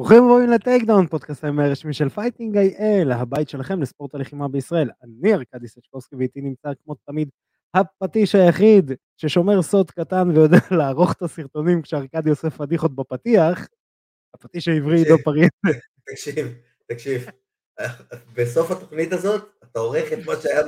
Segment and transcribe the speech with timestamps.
[0.00, 4.48] ברוכים הבאים ל Takedown, פודקאסט ה MMA הרשמי של Fighting IL, הבית שלכם לספורט הלחימה
[4.48, 4.90] בישראל.
[5.02, 7.28] אני ארכדי סצ'קובסקי ואיתי נמצא כמו תמיד
[7.74, 13.68] הפטיש היחיד ששומר סוד קטן ויודע לערוך את הסרטונים כשארכדי עושה פדיחות בפתיח,
[14.34, 15.68] הפטיש העברי עידו פריאנטה.
[16.10, 16.54] תקשיב,
[16.86, 17.26] תקשיב,
[18.34, 20.60] בסוף התוכנית הזאת אתה עורך את מה שהיה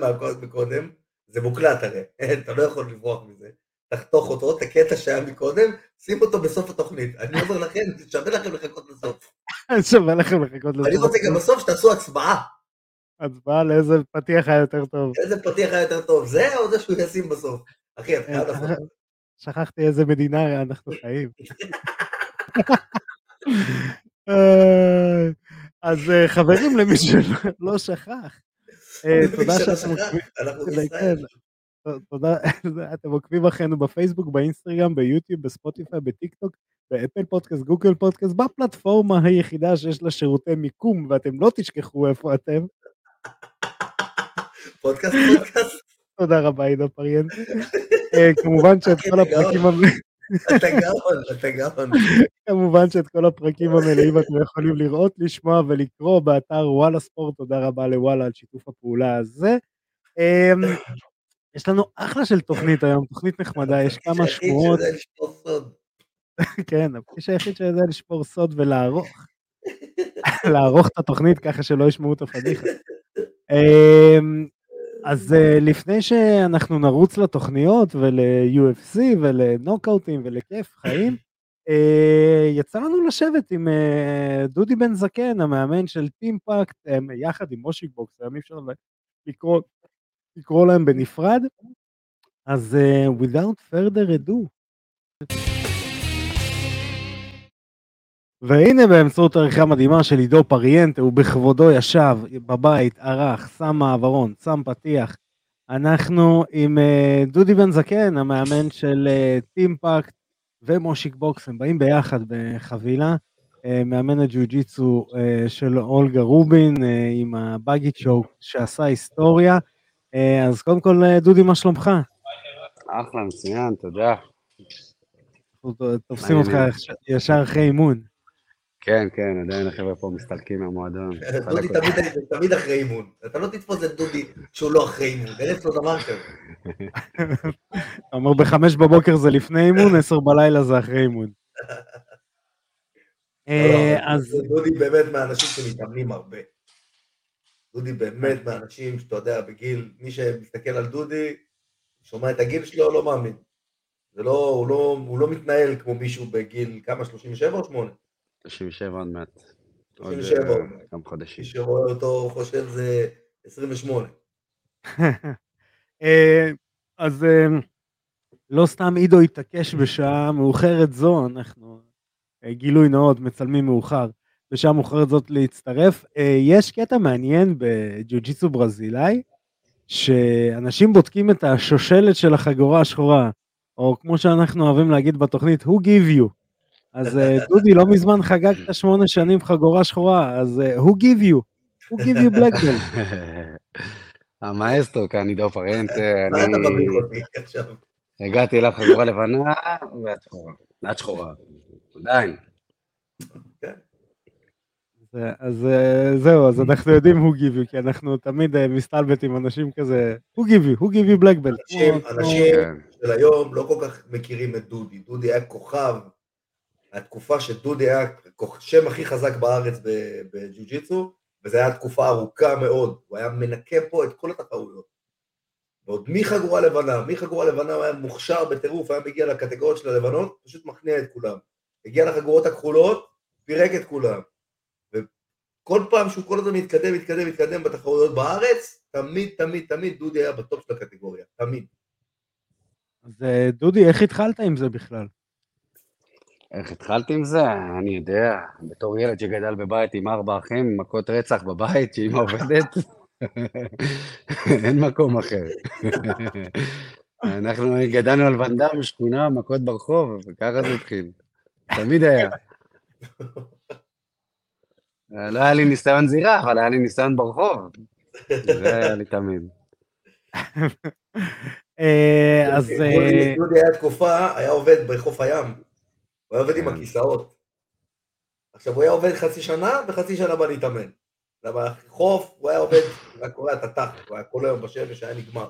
[0.43, 0.91] מקודם,
[1.29, 2.03] זה מוקלט הרי,
[2.45, 3.49] אתה לא יכול לברוח מזה.
[3.93, 7.17] תחתוך אותו, את הקטע שהיה מקודם, שים אותו בסוף התוכנית.
[7.17, 9.33] אני אומר לכם, שווה לכם לחכות לסוף.
[9.91, 10.87] שווה לכם לחכות לסוף.
[10.87, 12.43] אני רוצה גם בסוף שתעשו הצבעה.
[13.21, 15.13] הצבעה לאיזה פתיח היה יותר טוב.
[15.23, 17.61] איזה פתיח היה יותר טוב, זה או זה שהוא ישים בסוף?
[17.97, 18.69] אחי, אתה חייב לעשות.
[19.39, 21.31] שכחתי איזה מדינה אנחנו חיים.
[25.83, 28.39] אז חברים, למי שלא שכח,
[29.37, 30.21] תודה שאתם עוקבים.
[32.11, 32.37] תודה,
[32.95, 36.57] אתם עוקבים אחרינו בפייסבוק, באינסטגרם, ביוטיוב, בספוטיפיי, בטיק טוק,
[36.91, 42.67] באפל פודקאסט, גוגל פודקאסט, בפלטפורמה היחידה שיש לה שירותי מיקום, ואתם לא תשכחו איפה אתם.
[44.81, 45.83] פודקאסט, פודקאסט.
[46.19, 47.43] תודה רבה, עידו פריאנטי.
[48.43, 49.61] כמובן שאת כל הפרקים...
[50.57, 51.91] אתה גאון, אתה גאון.
[52.49, 57.87] כמובן שאת כל הפרקים המלאים אתם יכולים לראות, לשמוע ולקרוא באתר וואלה ספורט, תודה רבה
[57.87, 59.57] לוואלה על שיתוף הפעולה הזה.
[61.57, 64.81] יש לנו אחלה של תוכנית היום, תוכנית נחמדה, יש כמה שמועות.
[66.67, 69.09] כן, הפגיש היחיד שיודע לשפור סוד ולערוך.
[70.45, 72.67] לערוך את התוכנית ככה שלא ישמעו את הפדיחה.
[75.05, 81.17] אז לפני שאנחנו נרוץ לתוכניות ול-UFC ולנוקאוטים ולכיף חיים,
[82.53, 83.69] יצא לנו לשבת עם
[84.49, 86.77] דודי בן זקן, המאמן של טימפקט,
[87.23, 88.55] יחד עם מושיק בוקס, היום אי אפשר
[89.27, 89.61] לקרוא
[90.37, 91.43] לקרוא להם בנפרד.
[92.47, 94.49] אז uh, without further ado.
[98.43, 104.63] והנה באמצעות עריכה מדהימה של עידו פריאנטה, הוא בכבודו ישב בבית, ערך, שם מעברון, שם
[104.65, 105.17] פתיח.
[105.71, 110.15] אנחנו עם uh, דודי בן זקן, המאמן של uh, טימפקט
[110.63, 113.17] ומושיק בוקס, הם באים ביחד בחבילה.
[113.57, 116.81] Uh, מאמנת ג'ו-ג'יצו uh, של אולגה רובין uh,
[117.13, 119.59] עם הבאגי צ'וק שעשה היסטוריה.
[120.49, 121.91] אז קודם כל, דודי, מה שלומך?
[122.89, 124.15] אחלה, מצוין, תודה.
[126.07, 126.53] תופסים אותך
[127.09, 128.01] ישר אחרי אימון.
[128.85, 131.11] כן, כן, עדיין החבר'ה פה מסתלקים מהמועדון.
[131.49, 131.69] דודי
[132.31, 133.11] תמיד אחרי אימון.
[133.27, 136.21] אתה לא תתפוס את דודי שהוא לא אחרי אימון, אין אצלו דבר כזה.
[138.13, 141.31] אומר בחמש בבוקר זה לפני אימון, עשר בלילה זה אחרי אימון.
[144.13, 146.39] אז דודי באמת מהאנשים שמתאמנים הרבה.
[147.75, 151.37] דודי באמת מהאנשים שאתה יודע, בגיל, מי שמסתכל על דודי,
[152.03, 153.37] שומע את הגיל שלו, לא מאמין.
[154.13, 157.91] זה לא, הוא לא, הוא לא מתנהל כמו מישהו בגיל, כמה, 37 או 8?
[158.43, 159.41] 37 עוד מעט.
[159.97, 160.81] 37 עוד מעט.
[160.91, 161.45] כמה חודשים.
[161.45, 163.09] מי שרואה אותו חושב זה
[163.45, 164.09] 28.
[166.99, 167.27] אז
[168.51, 171.81] לא סתם עידו התעקש בשעה מאוחרת זו, אנחנו
[172.45, 174.11] גילוי נאות, מצלמים מאוחר.
[174.53, 176.05] בשעה מאוחרת זאת להצטרף.
[176.41, 179.23] יש קטע מעניין בג'ו-ג'יצו ברזילאי,
[179.89, 183.31] שאנשים בודקים את השושלת של החגורה השחורה,
[183.79, 186.29] או כמו שאנחנו אוהבים להגיד בתוכנית, who give you.
[186.95, 191.41] אז דודי לא מזמן חגגת שמונה שנים חגורה שחורה, אז who give you,
[191.93, 192.99] who give you black belt.
[194.43, 195.95] המאסטרו כאן עידו פרנטה,
[198.21, 199.53] אני הגעתי אליו חגורה לבנה
[200.05, 200.53] ואת שחורה,
[200.91, 201.33] את שחורה,
[202.01, 202.37] עדיין.
[205.39, 205.67] אז
[206.17, 210.43] זהו, אז אנחנו יודעים who give you, כי אנחנו תמיד מסתלבט עם אנשים כזה, who
[210.43, 211.79] give you, who give you black belt.
[212.11, 212.55] אנשים
[213.03, 215.95] של היום לא כל כך מכירים את דודי, דודי היה כוכב,
[216.93, 218.09] התקופה שדודי היה
[218.59, 219.81] השם הכי חזק בארץ
[220.33, 221.13] בג'ו-ג'יצו,
[221.45, 224.93] וזו הייתה תקופה ארוכה מאוד, הוא היה מנקה פה את כל התחרויות.
[225.87, 230.67] ועוד מחגורה לבנה, מחגורה לבנה הוא היה מוכשר בטירוף, היה מגיע לקטגוריות של הלבנות, פשוט
[230.67, 231.37] מכניע את כולם.
[231.87, 233.07] הגיע לחגורות הכחולות,
[233.45, 234.21] פירק את כולם.
[235.63, 240.33] כל פעם שהוא כל הזמן מתקדם, מתקדם, מתקדם בתחרויות בארץ, תמיד, תמיד, תמיד דודי היה
[240.33, 241.67] בטופ של הקטגוריה, תמיד.
[243.05, 245.07] אז דודי, איך התחלת עם זה בכלל?
[246.53, 247.53] איך התחלתי עם זה?
[247.53, 252.77] אני יודע, בתור ילד שגדל בבית עם ארבע אחים, מכות רצח בבית, שאמא עובדת,
[254.65, 255.45] אין מקום אחר.
[257.25, 261.11] אנחנו גדלנו על ואנדם, שכונה, מכות ברחוב, וככה זה התחיל.
[261.77, 262.31] תמיד היה.
[265.13, 267.71] לא היה לי ניסיון זירה, אבל היה לי ניסיון ברחוב.
[268.29, 269.43] זה היה לי תמיד.
[272.53, 272.73] אז...
[273.37, 275.45] דודי היה תקופה, היה עובד בחוף הים.
[276.29, 277.35] הוא היה עובד עם הכיסאות.
[278.53, 280.91] עכשיו, הוא היה עובד חצי שנה, וחצי שנה בא להתאמן.
[281.45, 282.83] למה חוף, הוא היה עובד,
[283.15, 285.49] הוא היה קורע את התחת, הוא היה כל היום בשמש, היה נגמר.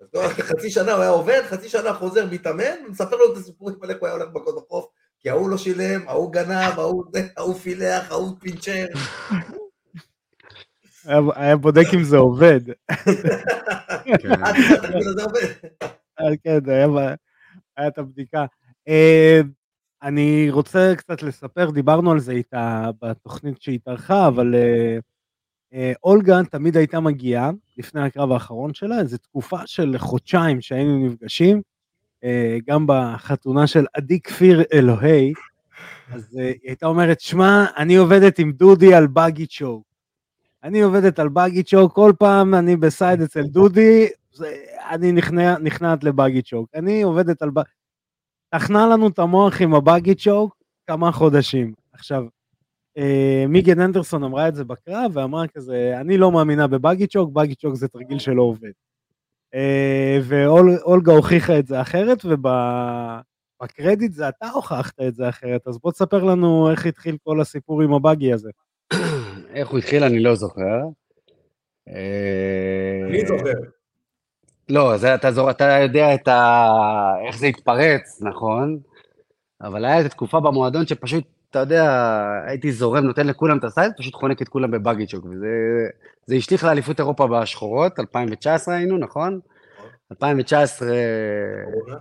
[0.00, 3.90] אז חצי שנה הוא היה עובד, חצי שנה חוזר, מתאמן, ומספר לו את הסיפורים על
[3.90, 4.86] איך הוא היה הולך מכות בחוף,
[5.20, 8.86] כי ההוא לא שילם, ההוא גנב, ההוא זה, ההוא פילח, ההוא פינצ'ר.
[11.34, 12.60] היה, בודק אם זה עובד.
[14.04, 14.30] כן.
[15.22, 15.48] עובד.
[16.20, 17.14] אה, כן, היה,
[17.88, 18.44] את הבדיקה.
[18.88, 19.40] אה,
[20.02, 24.98] אני רוצה קצת לספר, דיברנו על זה איתה בתוכנית שהתארחה, אבל אה,
[25.74, 31.56] אה, אולגה תמיד הייתה מגיעה, לפני הקרב האחרון שלה, איזו תקופה של חודשיים שהיינו נפגשים,
[31.56, 31.62] אה,
[32.66, 35.32] גם בחתונה של עדי כפיר אלוהי,
[36.14, 39.82] אז אה, היא הייתה אומרת, שמע, אני עובדת עם דודי על באגי צ'וק.
[40.64, 44.56] אני עובדת על באגי צ'וק, כל פעם אני בסייד אצל דודי, זה,
[44.90, 46.70] אני נכנע, נכנעת לבאגי צ'וק.
[46.74, 47.50] אני עובדת על...
[48.48, 50.56] טחנה לנו את המוח עם הבאגי צ'וק
[50.86, 51.72] כמה חודשים.
[51.92, 52.24] עכשיו,
[52.98, 57.54] אה, מיגן אנדרסון אמרה את זה בקרב, ואמרה כזה, אני לא מאמינה בבאגי צ'וק, באגי
[57.54, 58.70] צ'וק זה תרגיל שלא עובד.
[60.22, 66.24] ואולגה הוכיחה את זה אחרת, ובקרדיט זה אתה הוכחת את זה אחרת, אז בוא תספר
[66.24, 68.50] לנו איך התחיל כל הסיפור עם הבאגי הזה.
[69.54, 70.80] איך הוא התחיל אני לא זוכר.
[71.88, 73.52] אני זוכר.
[74.68, 76.70] לא, זה, אתה, זור, אתה יודע את ה...
[77.26, 78.78] איך זה התפרץ, נכון?
[79.60, 81.84] אבל היה איזו תקופה במועדון שפשוט, אתה יודע,
[82.46, 85.48] הייתי זורם, נותן לכולם את הסייד, פשוט חונק את כולם בבאגיצ'וק, וזה
[86.26, 89.40] זה השליך לאליפות אירופה בשחורות, 2019 היינו, נכון?
[90.12, 90.88] 2019,
[91.64, 91.96] קורונה.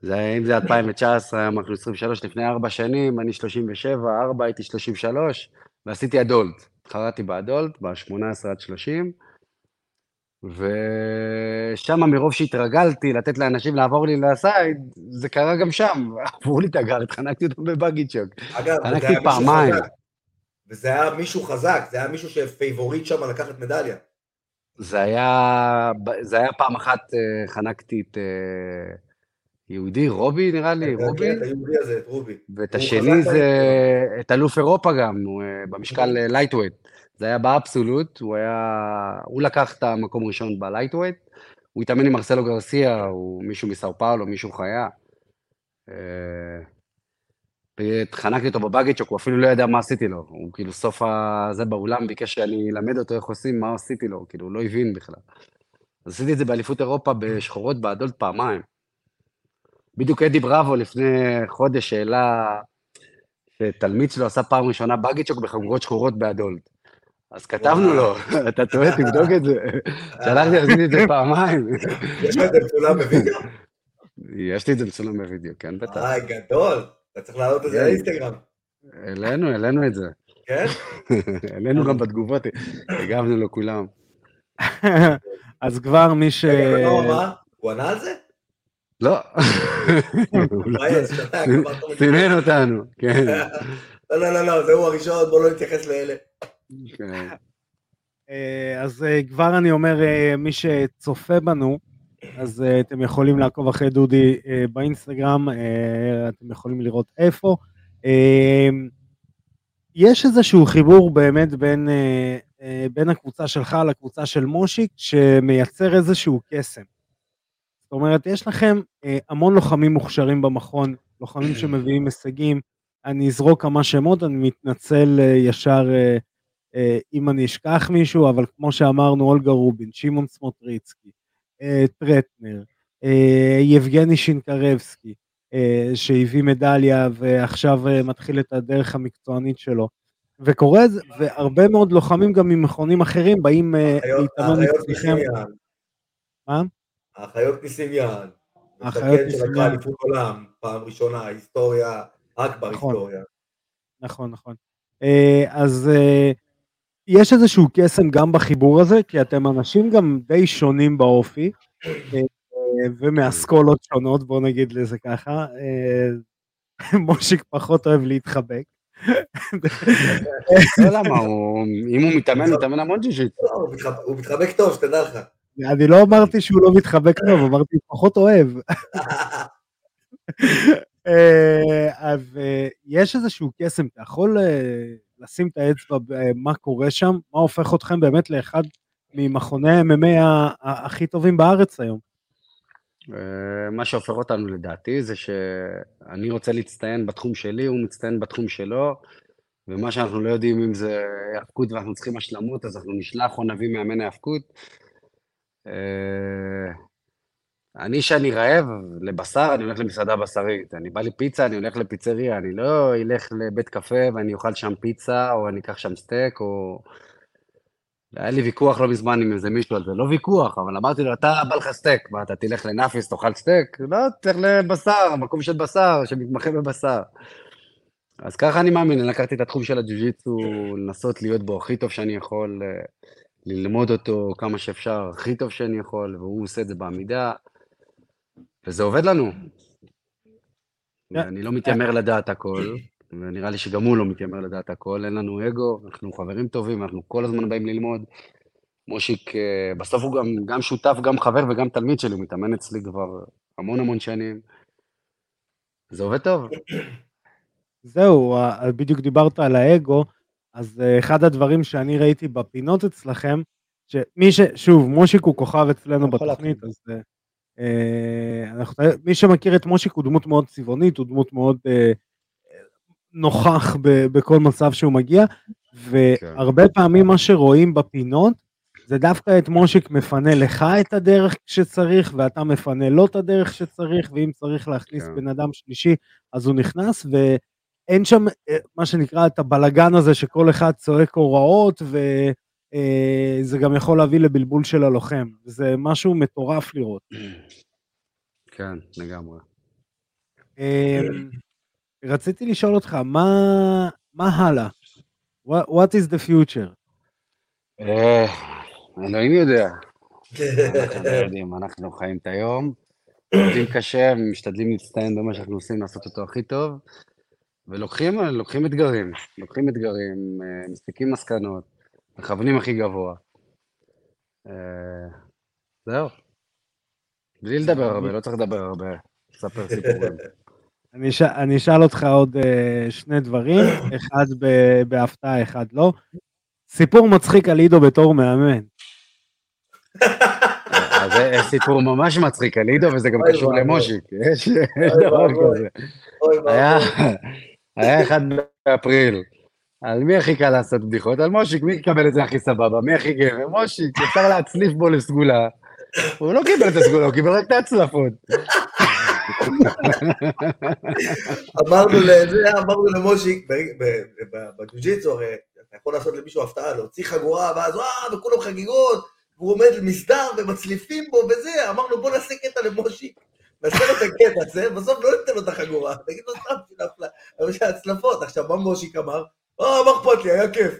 [0.00, 5.50] זה, אם זה 2019, היום אנחנו 23 לפני ארבע שנים, אני 37, ארבע הייתי 33,
[5.86, 6.66] ועשיתי adult.
[6.82, 9.12] התחרתי ב adult, ב-18 עד 30,
[10.44, 14.76] ושם מרוב שהתרגלתי לתת לאנשים לעבור לי ל side,
[15.10, 16.10] זה קרה גם שם,
[16.42, 18.28] עברו לי את ה guard, אז חנקתי אותו ב buggy choke.
[18.52, 19.74] אגב, וזה חנקתי פעמיים.
[19.74, 19.88] חזק.
[20.70, 23.96] וזה היה מישהו חזק, זה היה מישהו ש favorite שם לקחת מדליה.
[24.78, 28.94] זה היה, זה היה פעם אחת, אה, חנקתי את אה,
[29.68, 32.36] יהודי, רובי נראה לי, רובי, כן, את היהודי הזה, את רובי.
[32.56, 33.48] ואת השני זה
[34.20, 36.72] את אלוף אירופה גם, אה, במשקל lightweight.
[37.16, 41.16] זה היה ב absolute, הוא היה, הוא לקח את המקום ראשון ב lightweight,
[41.72, 44.88] הוא התאמן עם מרסלו גרסיה, הוא מישהו מסאו פאולו, מישהו חיה.
[45.88, 45.94] אה,
[48.12, 50.26] חנקתי אותו ב buggy choke, הוא אפילו לא ידע מה עשיתי לו.
[50.28, 54.46] הוא כאילו סוף הזה באולם ביקש שאני אלמד אותו איך עושים, מה עשיתי לו, כאילו
[54.46, 55.14] הוא לא הבין בכלל.
[56.06, 58.62] אז עשיתי את זה באליפות אירופה בשחורות ב adult פעמיים.
[59.96, 62.46] בדיוק אדי בראבו לפני חודש העלה
[63.50, 66.71] שתלמיד שלו עשה פעם ראשונה באגיצ'וק בחגורות שחורות באדולט.
[67.32, 68.14] אז כתבנו לו,
[68.48, 69.54] אתה טועה, תבדוק את זה.
[70.24, 71.68] שלחתי, עשיתי את זה פעמיים.
[72.22, 73.34] יש לך את זה מצולם בווידאו?
[74.36, 75.96] יש לי את זה מצולם בווידאו, כן, בטח.
[75.96, 76.84] איי, גדול.
[77.12, 77.82] אתה צריך להעלות את זה.
[77.82, 78.32] לאינסטגרם.
[79.02, 80.06] העלינו, העלינו את זה.
[80.46, 80.66] כן?
[81.54, 82.46] העלינו גם בתגובות,
[82.88, 83.86] הגבנו לו כולם.
[85.60, 86.44] אז כבר מי ש...
[86.44, 87.24] לא?
[87.56, 88.14] הוא ענה על זה?
[89.00, 89.18] לא.
[91.98, 93.26] סימן אותנו, כן.
[94.10, 96.14] לא, לא, לא, לא, זה הוא הראשון, בוא לא נתייחס לאלה.
[96.96, 97.28] כן.
[98.30, 101.78] אה, אז אה, כבר אני אומר, אה, מי שצופה בנו,
[102.36, 104.36] אז אתם יכולים לעקוב אחרי דודי
[104.72, 105.48] באינסטגרם,
[106.28, 107.56] אתם יכולים לראות איפה.
[109.94, 111.88] יש איזשהו חיבור באמת בין,
[112.92, 116.82] בין הקבוצה שלך לקבוצה של מושיק, שמייצר איזשהו קסם.
[117.82, 118.80] זאת אומרת, יש לכם
[119.28, 122.60] המון לוחמים מוכשרים במכון, לוחמים שמביאים הישגים.
[123.04, 125.88] אני אזרוק כמה שמות, אני מתנצל ישר
[127.14, 131.10] אם אני אשכח מישהו, אבל כמו שאמרנו, אולגה רובין, שמעון סמוטריצקי,
[131.62, 132.62] אה, טרטנר,
[133.04, 135.14] אה, יבגני שינקרבסקי,
[135.54, 139.88] אה, שהביא מדליה ועכשיו אה, מתחיל את הדרך המקצוענית שלו.
[140.40, 145.16] וקורה, זה- והרבה מאוד לוחמים גם ממכונים אחרים באים אה, האחיות- להתאמן האחיות אצלכם.
[146.48, 146.62] מה?
[147.16, 148.28] האחיות ניסים-יען.
[148.80, 149.48] האחיות מפקד ניסים-יען.
[149.48, 152.02] שלקחה אליפות עולם, פעם ראשונה, היסטוריה,
[152.38, 152.60] רק נכון.
[152.70, 153.22] בהיסטוריה.
[154.00, 154.54] נכון, נכון.
[155.02, 156.32] אה, אז אה,
[157.08, 161.50] יש איזשהו קסם גם בחיבור הזה, כי אתם אנשים גם די שונים באופי,
[161.86, 162.20] אה,
[163.00, 165.46] ומאסכולות שונות, בוא נגיד לזה ככה.
[165.60, 166.08] אה,
[166.98, 168.62] מושיק פחות אוהב להתחבק.
[170.78, 173.42] לא למה, הוא- אם הוא מתאמן, הוא מתאמן המון ג'ו-ג'יטסו.
[173.42, 173.50] לא,
[174.04, 175.18] הוא מתחבק- טוב, שתדע לך.
[175.72, 178.48] אני לא אמרתי שהוא לא מתחבק טוב, אמרתי פחות אוהב.
[181.06, 182.38] אה, אז
[182.86, 184.36] יש איזשהו קסם, אתה יכול
[185.22, 188.62] לשים את האצבע במה קורה שם, מה הופך אתכם באמת לאחד
[189.14, 190.22] ממכוני ה-MMA
[190.62, 191.98] הכי טובים בארץ היום.
[193.12, 198.94] אה, מה שהופך אותנו לדעתי זה שאני רוצה להצטיין בתחום שלי, הוא מצטיין בתחום שלו,
[199.68, 201.04] ומה שאנחנו לא יודעים אם זה
[201.36, 204.42] האבקות ואנחנו צריכים השלמות, אז אנחנו נשלח או נביא מאמן האבקות.
[207.76, 208.66] אני, שאני רעב
[209.00, 210.74] לבשר, אני הולך למסעדה בשרית.
[210.74, 215.32] אני בא לפיצה, אני הולך לפיצריה, אני לא אלך לבית קפה ואני אוכל שם פיצה,
[215.32, 216.82] או אני אקח שם סטייק, או...
[218.16, 221.12] היה לי ויכוח לא מזמן עם איזה מישהו על זה, לא ויכוח, אבל אמרתי לו,
[221.12, 223.80] אתה בא לך סטייק, מה, אתה תלך לנאפיס, תאכל סטייק?
[223.80, 227.02] לא, תלך לבשר, מקום של בשר, שמתמחה בבשר.
[228.18, 230.38] אז ככה אני מאמין, אני לקחתי את התחום של הג'ו-ג'יצו,
[230.76, 232.84] לנסות להיות בו הכי טוב שאני יכול, אה,
[233.46, 237.32] ללמוד אותו כמה שאפשר, הכי טוב שאני יכול, והוא עושה את זה בעמידה,
[238.66, 239.32] וזה עובד לנו.
[241.16, 242.76] אני לא מתיימר לדעת הכל,
[243.10, 247.02] ונראה לי שגם הוא לא מתיימר לדעת הכל, אין לנו אגו, אנחנו חברים טובים, אנחנו
[247.08, 248.04] כל הזמן באים ללמוד.
[248.88, 252.82] מושיק, אה, בסוף הוא גם, גם שותף, גם חבר וגם תלמיד שלי, הוא מתאמן אצלי
[252.82, 253.24] כבר
[253.58, 254.40] המון המון שנים.
[255.90, 256.50] זה עובד טוב.
[257.82, 258.36] זהו,
[258.76, 260.04] בדיוק דיברת על האגו,
[260.54, 263.42] אז אה, אחד הדברים שאני ראיתי בפינות אצלכם,
[263.88, 264.40] שמי ש...
[264.54, 267.00] שוב, מושיק הוא כוכב אצלנו בתוכנית, אז אה,
[268.52, 271.92] אנחנו, מי שמכיר את מושיק הוא דמות מאוד צבעונית, הוא דמות מאוד אה,
[273.12, 275.24] נוכח ב, בכל מצב שהוא מגיע,
[275.74, 276.72] והרבה כן.
[276.74, 278.32] פעמים מה שרואים בפינות,
[278.86, 284.10] זה דווקא את מושיק מפנה לך את הדרך שצריך, ואתה מפנה לו את הדרך שצריך,
[284.14, 285.14] ואם צריך להכניס כן.
[285.14, 285.96] בן אדם שלישי,
[286.32, 291.82] אז הוא נכנס, ואין שם אה, מה שנקרא את הבלגן הזה שכל אחד צועק הוראות,
[292.74, 295.28] וזה גם יכול להביא לבלבול של הלוחם.
[295.44, 297.02] זה משהו מטורף לראות.
[298.50, 299.38] כן, לגמרי.
[300.58, 301.30] אמ,
[302.04, 304.68] רציתי לשאול אותך, מה, מה הלאה?
[305.48, 306.70] What, is the future?
[307.80, 308.26] אה,
[309.04, 309.68] אלוהים יודע.
[310.74, 312.72] אנחנו לא יודעים, אנחנו חיים את היום,
[313.34, 316.78] עובדים קשה, משתדלים להצטיין במה שאנחנו עושים, לעשות אותו הכי טוב,
[317.68, 321.64] ולוקחים לוקחים אתגרים, לוקחים אתגרים, אה, מסיקים מסקנות,
[322.18, 323.14] מכוונים הכי גבוה.
[324.46, 325.08] אה,
[325.86, 326.08] זהו.
[327.42, 328.86] בלי לדבר הרבה, לא צריך לדבר הרבה,
[329.34, 330.12] לספר סיפורים.
[330.94, 331.22] אני, ש...
[331.22, 333.64] אני אשאל אותך עוד uh, שני דברים,
[333.96, 334.46] אחד ב...
[334.88, 335.92] בהפתעה, אחד לא.
[336.70, 338.60] סיפור מצחיק על עידו בתור מאמן.
[341.02, 344.48] אז זה סיפור ממש מצחיק על עידו, וזה גם קשור למושיק, יש
[345.00, 345.68] דבר כזה.
[347.76, 348.20] היה אחד
[348.66, 349.22] באפריל.
[349.82, 351.20] על מי הכי קל לעשות בדיחות?
[351.20, 352.80] על מושיק, מי יקבל את זה הכי סבבה?
[352.82, 353.48] מי הכי גבר?
[353.48, 355.48] מושיק, אפשר להצליף בו לסגולה.
[356.18, 358.12] הוא לא קיבל את הסגולה, הוא קיבל רק את ההצלפות.
[361.66, 363.48] אמרנו לזה, אמרנו למושיק,
[364.58, 365.26] בג'ו-ג'יצו, הרי
[365.68, 369.04] אתה יכול לעשות למישהו הפתעה, להוציא חגורה, ואז וואו, וכולם חגיגות,
[369.38, 373.20] והוא עומד מסדר ומצליפים בו וזה, אמרנו בוא נעשה קטע למושיק.
[373.62, 376.54] נעשה לו את הקטע הזה, בסוף לא ניתן לו את החגורה, נגיד לו סתם
[377.48, 378.22] בשביל ההצלפות.
[378.22, 379.24] עכשיו, מה מושיק אמר?
[379.60, 380.78] אה, מה אכפת לי, היה כיף.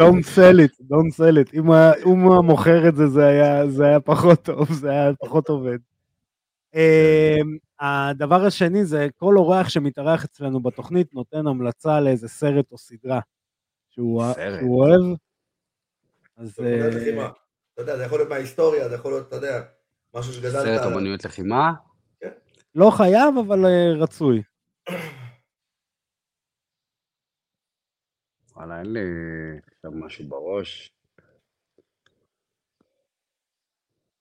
[0.00, 1.50] Don't sell it, don't sell it.
[1.54, 1.66] אם
[2.02, 5.78] הוא מוכר את זה, זה היה, זה היה פחות טוב, זה היה פחות עובד.
[6.74, 13.20] אמ, הדבר השני זה כל אורח שמתארח אצלנו בתוכנית נותן המלצה לאיזה סרט או סדרה
[13.90, 14.22] שהוא
[14.62, 15.16] אוהב.
[16.36, 16.58] אז...
[16.60, 16.88] אה,
[17.74, 19.62] אתה יודע, זה יכול להיות מההיסטוריה, זה יכול להיות, אתה יודע,
[20.14, 20.64] משהו שגדלת...
[20.64, 21.72] סרט אומנויות לחימה?
[22.20, 22.30] כן.
[22.74, 24.42] לא חייב, אבל אה, רצוי.
[28.56, 29.00] וואלה, אין לי
[29.74, 30.92] עכשיו משהו בראש.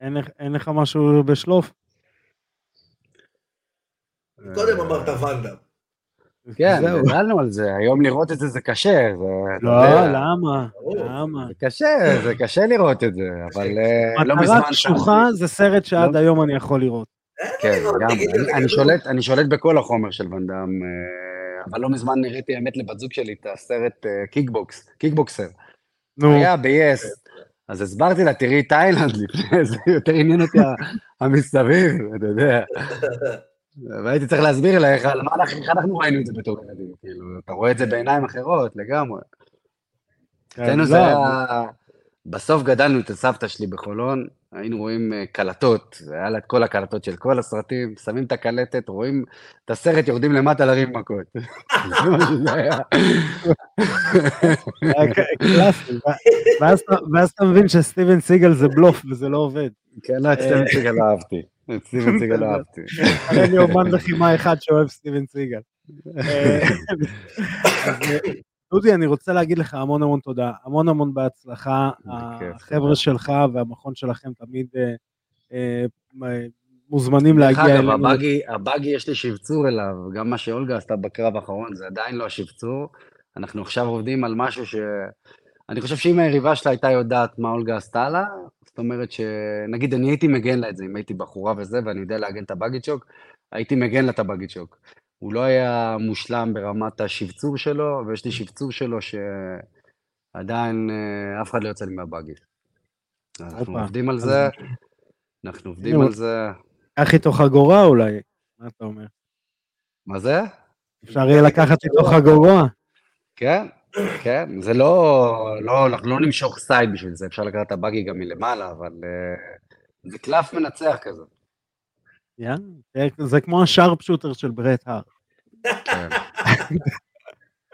[0.01, 1.71] אין, אין לך משהו בשלוף?
[4.53, 5.55] קודם אמרת ואנדה.
[6.55, 9.09] כן, גדלנו על זה, היום לראות את זה זה קשה.
[9.61, 10.67] לא, למה?
[10.95, 11.47] למה?
[11.47, 14.57] זה קשה, זה קשה לראות את זה, אבל אה, לא מזמן...
[14.57, 16.19] מטרה קשוחה זה סרט שעד לא.
[16.19, 17.07] היום אני יכול לראות.
[17.61, 18.07] כן, גם,
[19.05, 20.69] אני שולט בכל החומר של ואנדאם.
[21.65, 25.47] אבל לא מזמן נראיתי, האמת, לבת זוג שלי את הסרט קיקבוקס, אה, קיקבוקסר.
[26.17, 26.33] נו.
[26.33, 27.07] היה ב-yes.
[27.67, 30.57] אז הסברתי לה, תראי תאילנד לפני זה, יותר עניין אותי
[31.21, 32.63] המסביב, אתה יודע.
[34.03, 35.05] והייתי צריך להסביר לה איך
[35.69, 39.21] אנחנו ראינו את זה בתור ילדים, כאילו, אתה רואה את זה בעיניים אחרות לגמרי.
[40.49, 41.63] כן, אצלנו זה לא, היה...
[42.25, 46.63] בסוף גדלנו את הסבתא שלי בחולון, היינו רואים אה, קלטות, זה היה לה את כל
[46.63, 49.25] הקלטות של כל הסרטים, שמים את הקלטת, רואים
[49.65, 51.25] את הסרט, יורדים למטה לריב מכות.
[52.03, 52.77] זה מה שזה היה.
[55.39, 55.91] קלאסי,
[57.13, 59.69] ואז אתה מבין שסטיבן סיגל זה בלוף וזה לא עובד.
[60.03, 61.41] כן, לא, את סטיבן סיגל אהבתי.
[61.75, 62.81] את סטיבן סיגל אהבתי.
[63.31, 65.59] אין לי אומן לחימה אחד שאוהב סטיבן סיגל.
[68.75, 71.89] דודי, אני רוצה להגיד לך המון המון תודה, המון המון בהצלחה.
[72.55, 74.95] החבר'ה שלך והמכון שלכם תמיד אה,
[75.53, 76.45] אה,
[76.89, 77.93] מוזמנים דרך להגיע אגב, אלינו.
[77.93, 82.25] הבאגי, הבאגי יש לי שבצור אליו, גם מה שאולגה עשתה בקרב האחרון, זה עדיין לא
[82.25, 82.87] השבצור.
[83.37, 84.75] אנחנו עכשיו עובדים על משהו ש...
[85.69, 88.25] אני חושב שאם היריבה שלה הייתה יודעת מה אולגה עשתה לה,
[88.65, 92.17] זאת אומרת שנגיד אני הייתי מגן לה את זה, אם הייתי בחורה וזה, ואני יודע
[92.17, 93.05] לאגן את הבאגי צ'וק,
[93.51, 94.77] הייתי מגן לה את הבאגי צ'וק.
[95.25, 101.63] הוא לא היה מושלם ברמת השבצור שלו, ויש לי שבצור שלו שעדיין אה, אף אחד
[101.63, 102.33] לא יוצא לי מהבאגי.
[103.41, 103.79] אנחנו.
[103.79, 104.49] עובדים על זה,
[105.45, 106.47] אנחנו עובדים על זה.
[106.99, 108.19] קח איתו חגורה אולי,
[108.59, 109.05] מה אתה אומר?
[110.07, 110.41] מה זה?
[111.05, 112.63] אפשר יהיה לקחת איתו חגורה.
[113.35, 113.67] כן,
[114.23, 118.17] כן, זה לא, לא, אנחנו לא נמשוך סייד בשביל זה, אפשר לקחת את הבאגי גם
[118.19, 119.35] מלמעלה, אבל אה,
[120.11, 121.21] זה קלף מנצח כזה.
[122.37, 122.57] יאללה,
[123.17, 125.01] זה- כמו השארפ שוטר של ברט האר.
[125.85, 126.09] כן.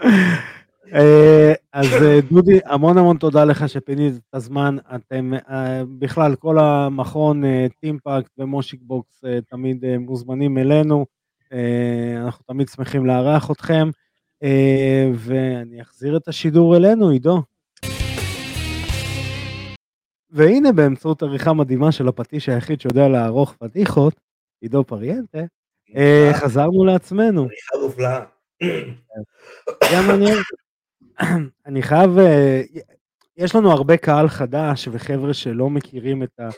[0.93, 4.77] אה, אז אה, דודי, המון המון תודה לך שפינית את הזמן.
[4.95, 7.43] אתם, אה, בכלל, כל המכון,
[7.79, 11.05] טימפקט ומושיק בוקס, תמיד מוזמנים אלינו.
[12.17, 13.89] אנחנו תמיד שמחים לארח אתכם.
[15.13, 17.41] ואני אחזיר את השידור אלינו, עידו.
[20.31, 24.13] והנה, באמצעות עריכה מדהימה של הפטיש היחיד שיודע לערוך פדיחות,
[24.61, 25.39] עידו פריאנטה,
[26.33, 27.41] חזרנו לעצמנו.
[27.41, 28.23] עריכה מופלאה.
[29.93, 30.31] גם אני,
[31.67, 32.61] אני חייב, אה,
[33.37, 36.49] יש לנו הרבה קהל חדש וחבר'ה שלא מכירים את ה...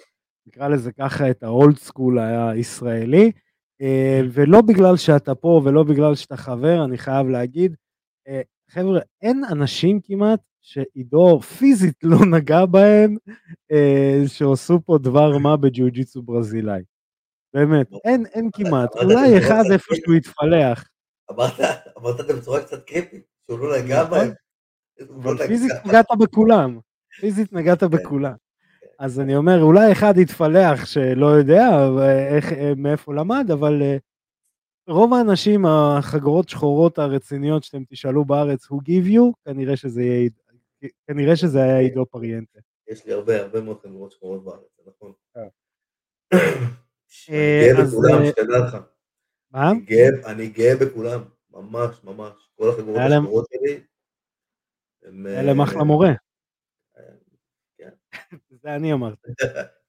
[0.48, 3.32] נקרא לזה ככה, את האולד סקול הישראלי,
[3.82, 7.76] אה, ולא בגלל שאתה פה ולא בגלל שאתה חבר, אני חייב להגיד,
[8.28, 13.18] אה, חבר'ה, אין אנשים כמעט שעידו פיזית לא נגע בהם,
[13.72, 16.82] אה, שעשו פה דבר מה בג'יוג'יצו ברזילאי.
[17.54, 20.84] באמת, אין, אין כמעט, אולי בצורה אחד קצת איפשהו יתפלח.
[21.32, 21.60] אמרת,
[21.98, 24.18] אמרת את זה בצורה קצת קריפית, שהוא לא נגע נכון.
[24.20, 24.32] בהם.
[25.00, 25.48] לא אבל נגע.
[25.48, 26.80] פיזית נגעת בכולם,
[27.20, 28.34] פיזית נגעת בכולם.
[29.00, 31.68] אז אני אומר, אולי אחד יתפלח שלא יודע
[32.30, 33.98] איך, אה, מאיפה למד, אבל אה,
[34.88, 40.30] רוב האנשים, החגורות שחורות הרציניות שאתם תשאלו בארץ, who give you, כנראה שזה יהיה,
[41.08, 42.60] כנראה שזה היה עידו פריאנטה.
[42.88, 45.12] יש לי הרבה הרבה מאוד חגורות שחורות בארץ, נכון.
[47.30, 47.60] אה.
[47.62, 48.78] אני אה, גאה אז, בכולם, שתדע לך.
[49.52, 49.72] מה?
[49.72, 51.22] אני גאה- אני גאה בכולם,
[51.52, 52.34] ממש ממש.
[52.56, 53.80] כל החגורות השחורות שלי.
[55.26, 56.12] היה להם אה, אחלה מורה.
[57.78, 57.90] כן.
[58.62, 59.28] זה אני אמרתי.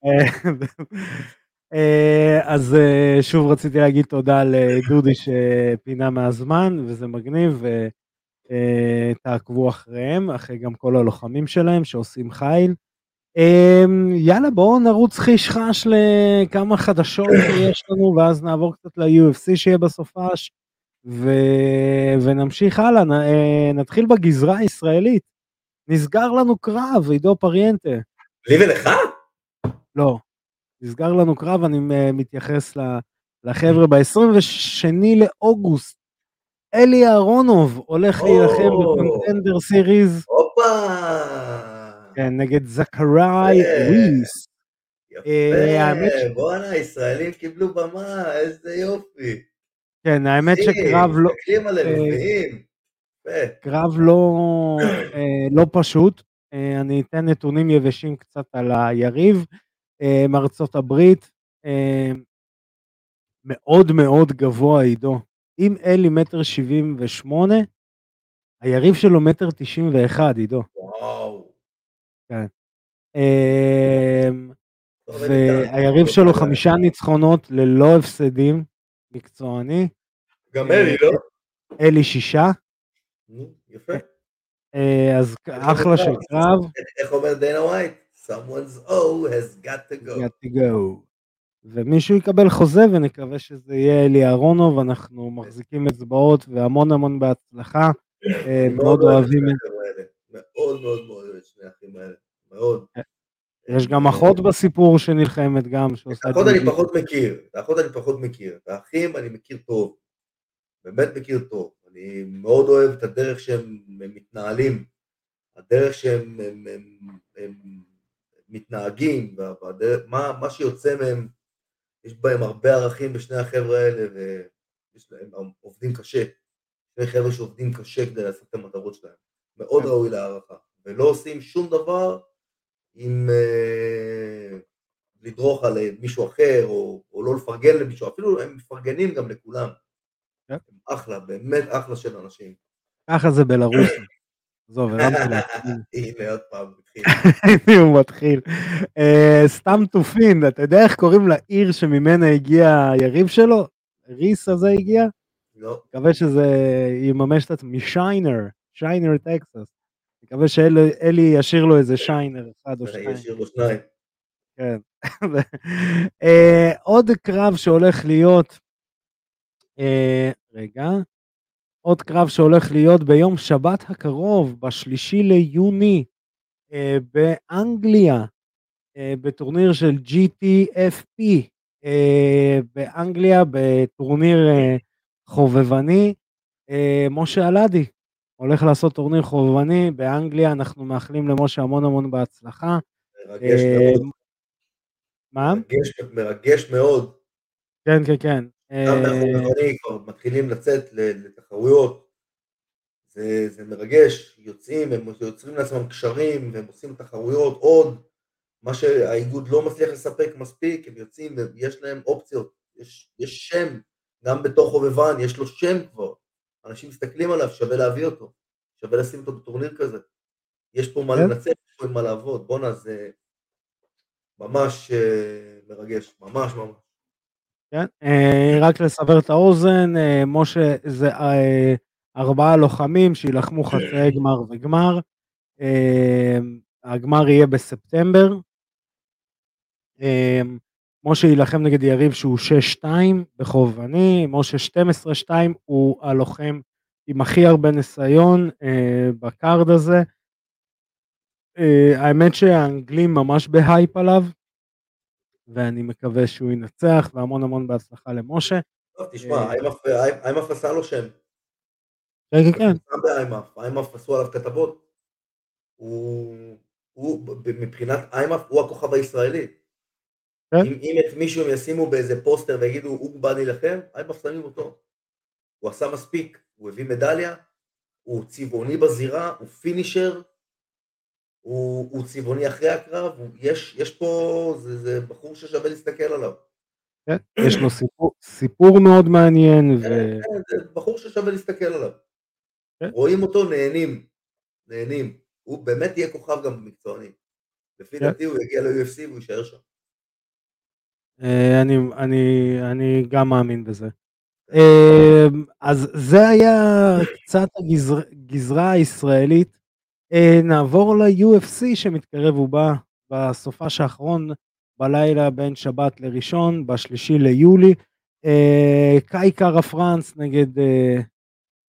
[2.45, 2.77] אז
[3.21, 7.63] שוב רציתי להגיד תודה לדודי שפינה מהזמן, וזה מגניב,
[8.51, 12.75] ותעקבו אחריהם, אחרי גם כל הלוחמים שלהם שעושים חיל.
[13.37, 19.79] אה, יאללה, בואו נרוץ חיש חש לכמה חדשות שיש לנו, ואז נעבור קצת ל-UFC שיהיה
[19.79, 20.51] בסופש,
[21.07, 21.31] ו...
[22.23, 23.13] ונמשיך הלאה, נ...
[23.13, 25.23] אה, נתחיל בגזרה הישראלית.
[25.89, 27.91] נסגר לנו קרב, עידו פריאנטה.
[28.49, 28.89] לי ולך?
[29.97, 30.19] לא.
[30.83, 32.77] נסגר לנו קרב, אני אה, מתייחס
[33.45, 35.97] לחבר'ה ב-22 לאוגוסט.
[36.75, 38.23] אלי אהרונוב הולך.
[38.23, 41.74] להילחם בקונטנדר סיריז הופה!
[42.15, 43.89] כן, נגד זכראי יפה.
[43.89, 44.49] וויס.
[45.27, 49.43] אה, יפה, בואנה, ישראלים קיבלו במה, איזה יופי.
[50.05, 52.63] כן, האמת שקרב לא, מסתכלים עליהם, אה, מביאים.
[53.61, 54.77] קרב לא,
[55.15, 56.23] אה, לא פשוט.
[56.53, 59.47] אה, אני אתן נתונים יבשים קצת על היריב
[60.03, 61.31] אה, מארצות הברית.
[61.67, 62.13] אה,
[63.45, 65.21] מאוד מאוד גבוה עידו.
[65.59, 67.55] אם אלי מטר שבעים ושמונה,
[68.61, 70.63] היריב שלו מטר תשעים ואחד עידו.
[70.77, 71.24] וואו.
[72.33, 72.49] אה, לי
[74.27, 74.51] טעם.
[75.21, 78.65] והיריב שלו חמישה ניצחונות ללא הפסדים,
[79.13, 79.89] מקצועני.
[80.55, 81.11] גם אלי, לא?
[81.81, 82.51] אלי שישה,
[83.69, 83.93] יפה.
[84.75, 86.59] אה, אז אחלה של קרב.
[87.03, 87.93] איך אומר דיינה ווייט?
[88.27, 90.15] Someone's O has got to go.
[90.19, 91.05] got to go.
[91.65, 97.91] ומישהו יקבל חוזה ונקווה שזה יהיה אלי אהרונוב, אנחנו מחזיקים אצבעות והמון המון בהצלחה.
[98.27, 99.84] אה, אני מאוד אוהבים את האלה.
[100.35, 102.15] מאוד מאוד מאוד אוהב את שני האחים האלה.
[102.53, 102.87] מאוד.
[103.69, 106.67] יש גם אחות בסיפור שנלחמת גם, את שעושה האחות אני.
[106.67, 107.41] פחות מכיר.
[107.51, 108.57] את האחות אני פחות מכיר.
[108.57, 109.97] את האחים אני מכיר טוב.
[110.85, 111.75] באמת מכיר טוב.
[111.91, 114.85] אני מאוד אוהב את הדרך שהם הם מתנהלים.
[115.57, 116.99] הדרך שהם הם, הם,
[117.37, 117.55] הם
[118.49, 121.29] מתנהגים, וה- והדרך, מה, מה שיוצא מהם,
[122.05, 124.07] יש בהם הרבה ערכים בשני החבר'ה האלה,
[125.11, 126.25] והם עובדים קשה.
[126.95, 129.15] שני חבר'ה שעובדים קשה כדי לעשות את המטרות שלהם.
[129.59, 129.89] מאוד כן.
[129.89, 130.55] ראוי להערכה.
[130.87, 132.21] ולא עושים שום דבר
[132.95, 134.59] עם אה,
[135.23, 139.69] לדרוך על אה, מישהו אחר, או, או לא לפרגן למישהו, אפילו הם מפרגנים גם לכולם.
[140.49, 140.57] כן.
[140.89, 142.55] אחלה, באמת אחלה של אנשים.
[143.11, 144.01] ככה זה בלרוסי.
[144.71, 145.73] עזוב, הרמתי לעצמי.
[145.95, 147.03] הנה עוד פעם, התחיל.
[147.69, 148.41] הנה הוא מתחיל.
[148.99, 153.67] אה, סתם תופין, אתה יודע איך קוראים לעיר שממנה הגיע היריב שלו?
[154.09, 155.05] ריס הזה הגיע?
[155.57, 156.47] לא, מקווה שזה
[157.03, 158.41] יממש את עצמו, משיינר,
[158.75, 159.75] שיינר טקסס.
[160.23, 163.11] מקווה שאלי ישאיר לו איזה שיינר אחד או שניים.
[163.11, 163.79] ישאיר לו שניים.
[164.57, 164.77] כן.
[166.23, 168.59] אה, עוד קרב שהולך להיות,
[169.79, 170.89] אה, רגע,
[171.81, 176.05] עוד קרב שהולך להיות ביום שבת הקרוב, בשלישי ליוני,
[176.73, 178.25] אה, באנגליה,
[178.97, 181.23] אה, בטורניר של GTFP,
[181.85, 184.77] אה, באנגליה, בטורניר אה,
[185.27, 186.15] חובבני.
[186.71, 187.85] אה, משה אלעדי
[188.37, 192.79] הולך לעשות טורניר חובבני באנגליה, אנחנו מאחלים למשה המון המון בהצלחה.
[193.29, 194.11] מרגש אה, מאוד.
[195.33, 195.55] מה?
[195.55, 197.13] מרגש, מרגש מאוד.
[197.85, 198.45] כן, כן, כן.
[198.73, 202.05] גם אה, בחובבני כבר מתחילים לצאת לתחרויות.
[203.09, 208.03] זה, זה מרגש, יוצאים, הם יוצרים לעצמם קשרים, והם עושים תחרויות עוד.
[208.63, 212.53] מה שהאיגוד לא מצליח לספק מספיק, הם יוצאים ויש להם אופציות.
[212.77, 213.79] יש, יש שם,
[214.25, 216.13] גם בתוך חובבן, יש לו שם כבר.
[216.67, 218.33] אנשים מסתכלים עליו, שווה להביא אותו.
[218.81, 219.99] שווה לשים אותו בטורניר כזה.
[220.75, 221.23] יש פה מה כן.
[221.23, 222.47] לנצח, יש פה מה לעבוד.
[222.47, 223.11] בואנה, זה
[224.39, 226.77] ממש אה, מרגש, ממש ממש.
[227.71, 231.09] כן, אה, רק לסבר את האוזן, אה, משה זה
[232.17, 234.99] ארבעה לוחמים שיילחמו חצאי גמר וגמר.
[236.85, 238.39] הגמר יהיה בספטמבר.
[241.05, 242.39] משה יילחם נגד יריב שהוא
[242.81, 242.87] 6-2
[243.37, 245.31] בחובבני, משה 12-2
[245.65, 246.61] הוא הלוחם
[247.07, 249.97] עם הכי הרבה ניסיון אה, ב card הזה.
[251.59, 254.23] אה, האמת שהאנגלים ממש בהייפ עליו,
[255.49, 258.61] ואני מקווה שהוא ינצח, והמון המון בהצלחה למשה.
[258.97, 261.05] טוב, תשמע, אה, IMMAF- אי- IMMAF עשה לו שם.
[262.31, 264.85] כן, כן, כן, גם ב IMMAF, IMMAF עשו עליו כתבות.
[265.77, 266.37] הוא,
[266.93, 267.27] הוא
[267.61, 269.47] מבחינת IMMAF הוא הכוכב הישראלי.
[270.51, 270.67] כן.
[270.67, 274.79] אם, אם את מישהו הם ישימו באיזה פוסטר ויגידו הוא בא להילחם, IMMAF שמים אותו.
[275.59, 277.35] הוא עשה מספיק, הוא הביא מדליה,
[278.03, 280.23] הוא צבעוני בזירה, הוא פינישר,
[281.41, 286.33] הוא, הוא צבעוני אחרי הקרב, הוא, יש, יש פה, זה, זה בחור ששווה להסתכל עליו.
[287.07, 287.17] כן.
[287.47, 289.83] יש לו סיפור, סיפור מאוד מעניין, ו...
[289.83, 291.91] כן, כן, זה בחור ששווה להסתכל עליו.
[292.81, 292.91] כן.
[292.93, 294.07] רואים אותו, נהנים.
[294.67, 295.19] נהנים.
[295.43, 297.13] הוא באמת יהיה כוכב גם במקצועני.
[297.81, 298.05] לפי כן.
[298.05, 299.57] דעתי הוא יגיע ל-UFC והוא יישאר שם.
[301.23, 303.89] אה, אני, אני, אני גם מאמין בזה.
[304.53, 305.27] אה,
[305.61, 309.59] אז זה היה קצת הגזרה הישראלית.
[310.13, 312.73] אה, נעבור ל-UFC שמתקרב ובא
[313.11, 314.31] בסופש האחרון
[314.79, 317.75] בלילה בין שבת לראשון, בשלישי ליולי.
[319.07, 320.59] קאי קארה פרנס נגד...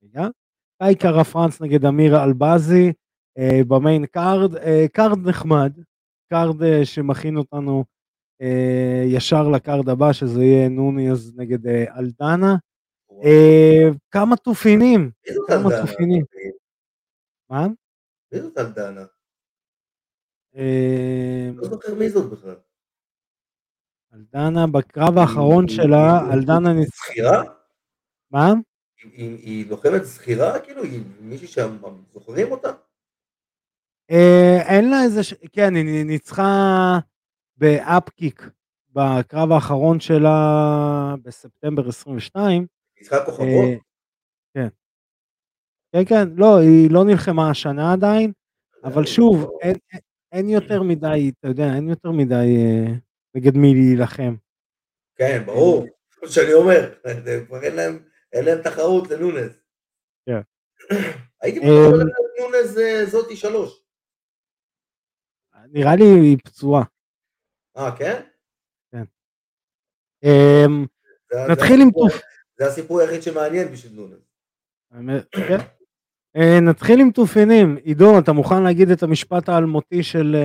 [0.03, 0.27] רגע.
[0.81, 2.93] קאי קארה פרנס נגד אמיר אלבזי
[3.67, 4.51] ב main card.
[4.93, 5.73] card נחמד,
[6.29, 7.83] card שמכין אותנו
[9.05, 12.55] ישר ל card הבא, שזה יהיה נוניז נגד אה, אלדנה.
[13.23, 15.11] אה, כמה תופינים,
[15.47, 15.81] כמה?
[15.81, 16.25] תופינים.
[17.49, 17.67] מה?
[18.31, 19.05] מי זאת אלדנה?
[20.55, 22.55] אה, לא זוכר מי זאת בכלל.
[24.13, 27.41] אלדנה בקרב האחרון שלה, אלדנה ניצחה?
[28.31, 28.53] מה?
[29.13, 30.59] היא- לוחמת שכירה?
[30.59, 31.77] כאילו, היא מישהי שם
[32.13, 32.69] זוכרים אותה?
[34.11, 35.21] אה, אין לה איזה,
[35.53, 36.99] כן, היא ניצחה
[37.57, 38.41] באפקיק
[38.91, 40.39] בקרב האחרון שלה
[41.23, 42.67] בספטמבר 22.
[43.01, 43.47] משחק כוכבות?
[43.47, 43.75] אה,
[44.53, 44.67] כן.
[45.91, 48.31] כן, כן, לא, היא לא נלחמה השנה עדיין,
[48.83, 49.75] אבל שוב, אין,
[50.31, 52.93] אין- יותר מדי, אתה יודע, אין יותר מדי אה,
[53.35, 54.35] נגד מי להילחם.
[55.15, 55.85] כן, ברור.
[56.11, 56.93] כמו שאני אומר,
[57.47, 57.99] כבר אין להם,
[58.33, 59.61] אין להם תחרות לנונז.
[60.25, 60.39] כן.
[61.41, 63.81] הייתי שלנונז אה, זאתי שלוש.
[65.71, 66.83] נראה לי היא פצועה.
[67.77, 68.21] אה, כן?
[70.23, 70.85] אמ,
[71.31, 72.21] זה- זה נתחיל עם תוף.
[72.59, 73.99] זה הסיפור היחיד שמעניין בשביל.
[74.91, 75.57] האמת, כן.
[76.35, 77.77] אה, נתחיל עם תופינים.
[77.83, 80.35] עידו, אתה מוכן להגיד את המשפט האלמותי של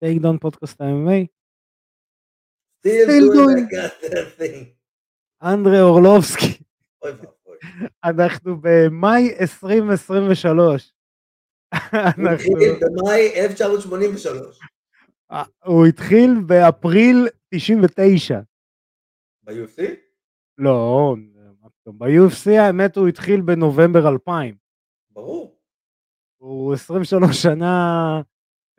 [0.00, 1.26] טייק דאון פודקאסט ה-MMA?
[2.86, 3.76] Still Still doing.
[5.42, 6.62] אנדרי אורלובסקי.
[8.04, 10.92] אנחנו במאי 2023.
[11.72, 11.80] הוא
[12.24, 14.58] אנחנו, במאי 1983.
[15.32, 18.40] אה, הוא התחיל באפריל 99.
[19.44, 19.82] ב-UFC?
[20.58, 21.14] לא.
[21.86, 24.54] ב-UFC האמת הוא התחיל בנובמבר 2000.
[25.10, 25.58] ברור.
[26.38, 27.76] הוא 23 שנה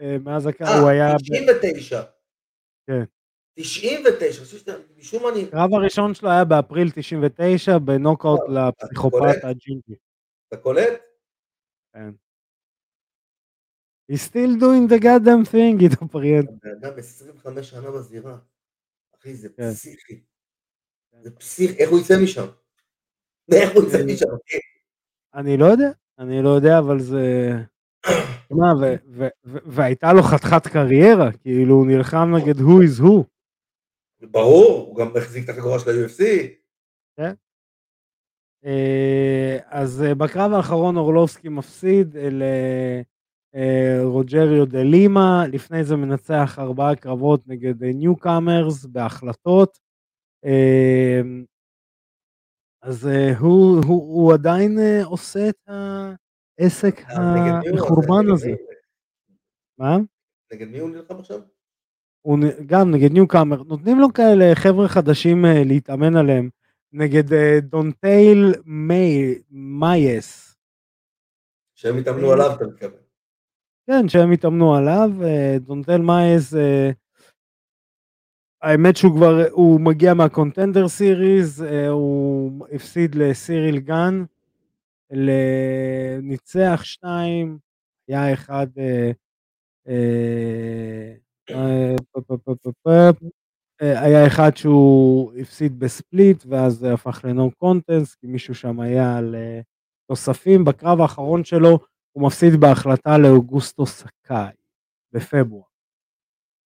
[0.01, 1.13] אה, מאז הקרב, הוא אה, היה...
[1.15, 2.01] ב- 99.
[2.87, 3.03] כן.
[3.59, 4.41] 99.
[4.41, 5.43] חשבתי שאתה- משום מה אני...
[5.43, 9.43] הקרב הראשון שלו היה באפריל 99 בנוקאוט אה, לפסיכופת?
[9.43, 9.95] הג'ינג'י.
[10.47, 11.01] אתה קולט?
[11.93, 12.09] כן.
[14.11, 16.45] He's still doing the goddamn thing, עידו פריאנטה.
[16.47, 18.37] הבן אדם 25 שנה בזירה.
[19.19, 19.71] אחי, זה כן.
[19.71, 20.23] פסיכי.
[21.21, 22.45] זה פסיכי, איך הוא יצא משם?
[23.51, 24.25] איך הוא יצא אה, משם?
[25.33, 25.89] אני לא יודע,
[26.19, 27.51] אני לא יודע, אבל זה...
[29.07, 33.23] ו- והייתה לו חתיכת קריירה, כאילו הוא נלחם נגד who is who.
[34.21, 36.23] ברור, הוא גם החזיק את החגורה של ה-UFC.
[38.65, 42.17] אה, אז אה, בקרב האחרון אורלובסקי מפסיד
[43.53, 49.79] לרוג'ריו דה לימה, לפני זה מנצח ארבעה קרבות נגד newcomers בהחלטות.
[50.45, 51.21] אה,
[52.83, 55.69] אז אה, הוא, הוא, הוא עדיין אה, עושה את
[56.59, 58.51] העסק אה, נגד הזה.
[59.77, 59.97] מה?
[60.53, 61.39] נגד מי הוא נלחם עכשיו?
[62.21, 66.49] הוא גם נגד newcomer, נותנים לו כאלה חבר'ה חדשים להתאמן עליהם,
[66.93, 70.55] נגד דונטייל מי, מייס,
[71.75, 73.02] שהם התאמנו עליו, אתה מתכוון.
[73.87, 76.91] כן, שהם התאמנו עליו, אה, דונטייל מייס, אה,
[78.61, 84.23] האמת שהוא כבר, הוא מגיע מהקונטנדר סיריז, אה, הוא הפסיד לסיריל גן,
[85.11, 87.57] ל- ניצח שניים,
[88.07, 88.67] היה אחד,
[93.81, 99.35] היה אחד שהוא הפסיד בספליט ואז זה הפך לנו קונטנס כי מישהו שם היה על
[100.07, 101.79] תוספים בקרב האחרון שלו
[102.13, 104.53] הוא מפסיד בהחלטה לאוגוסטו סקאי
[105.11, 105.63] בפברואר.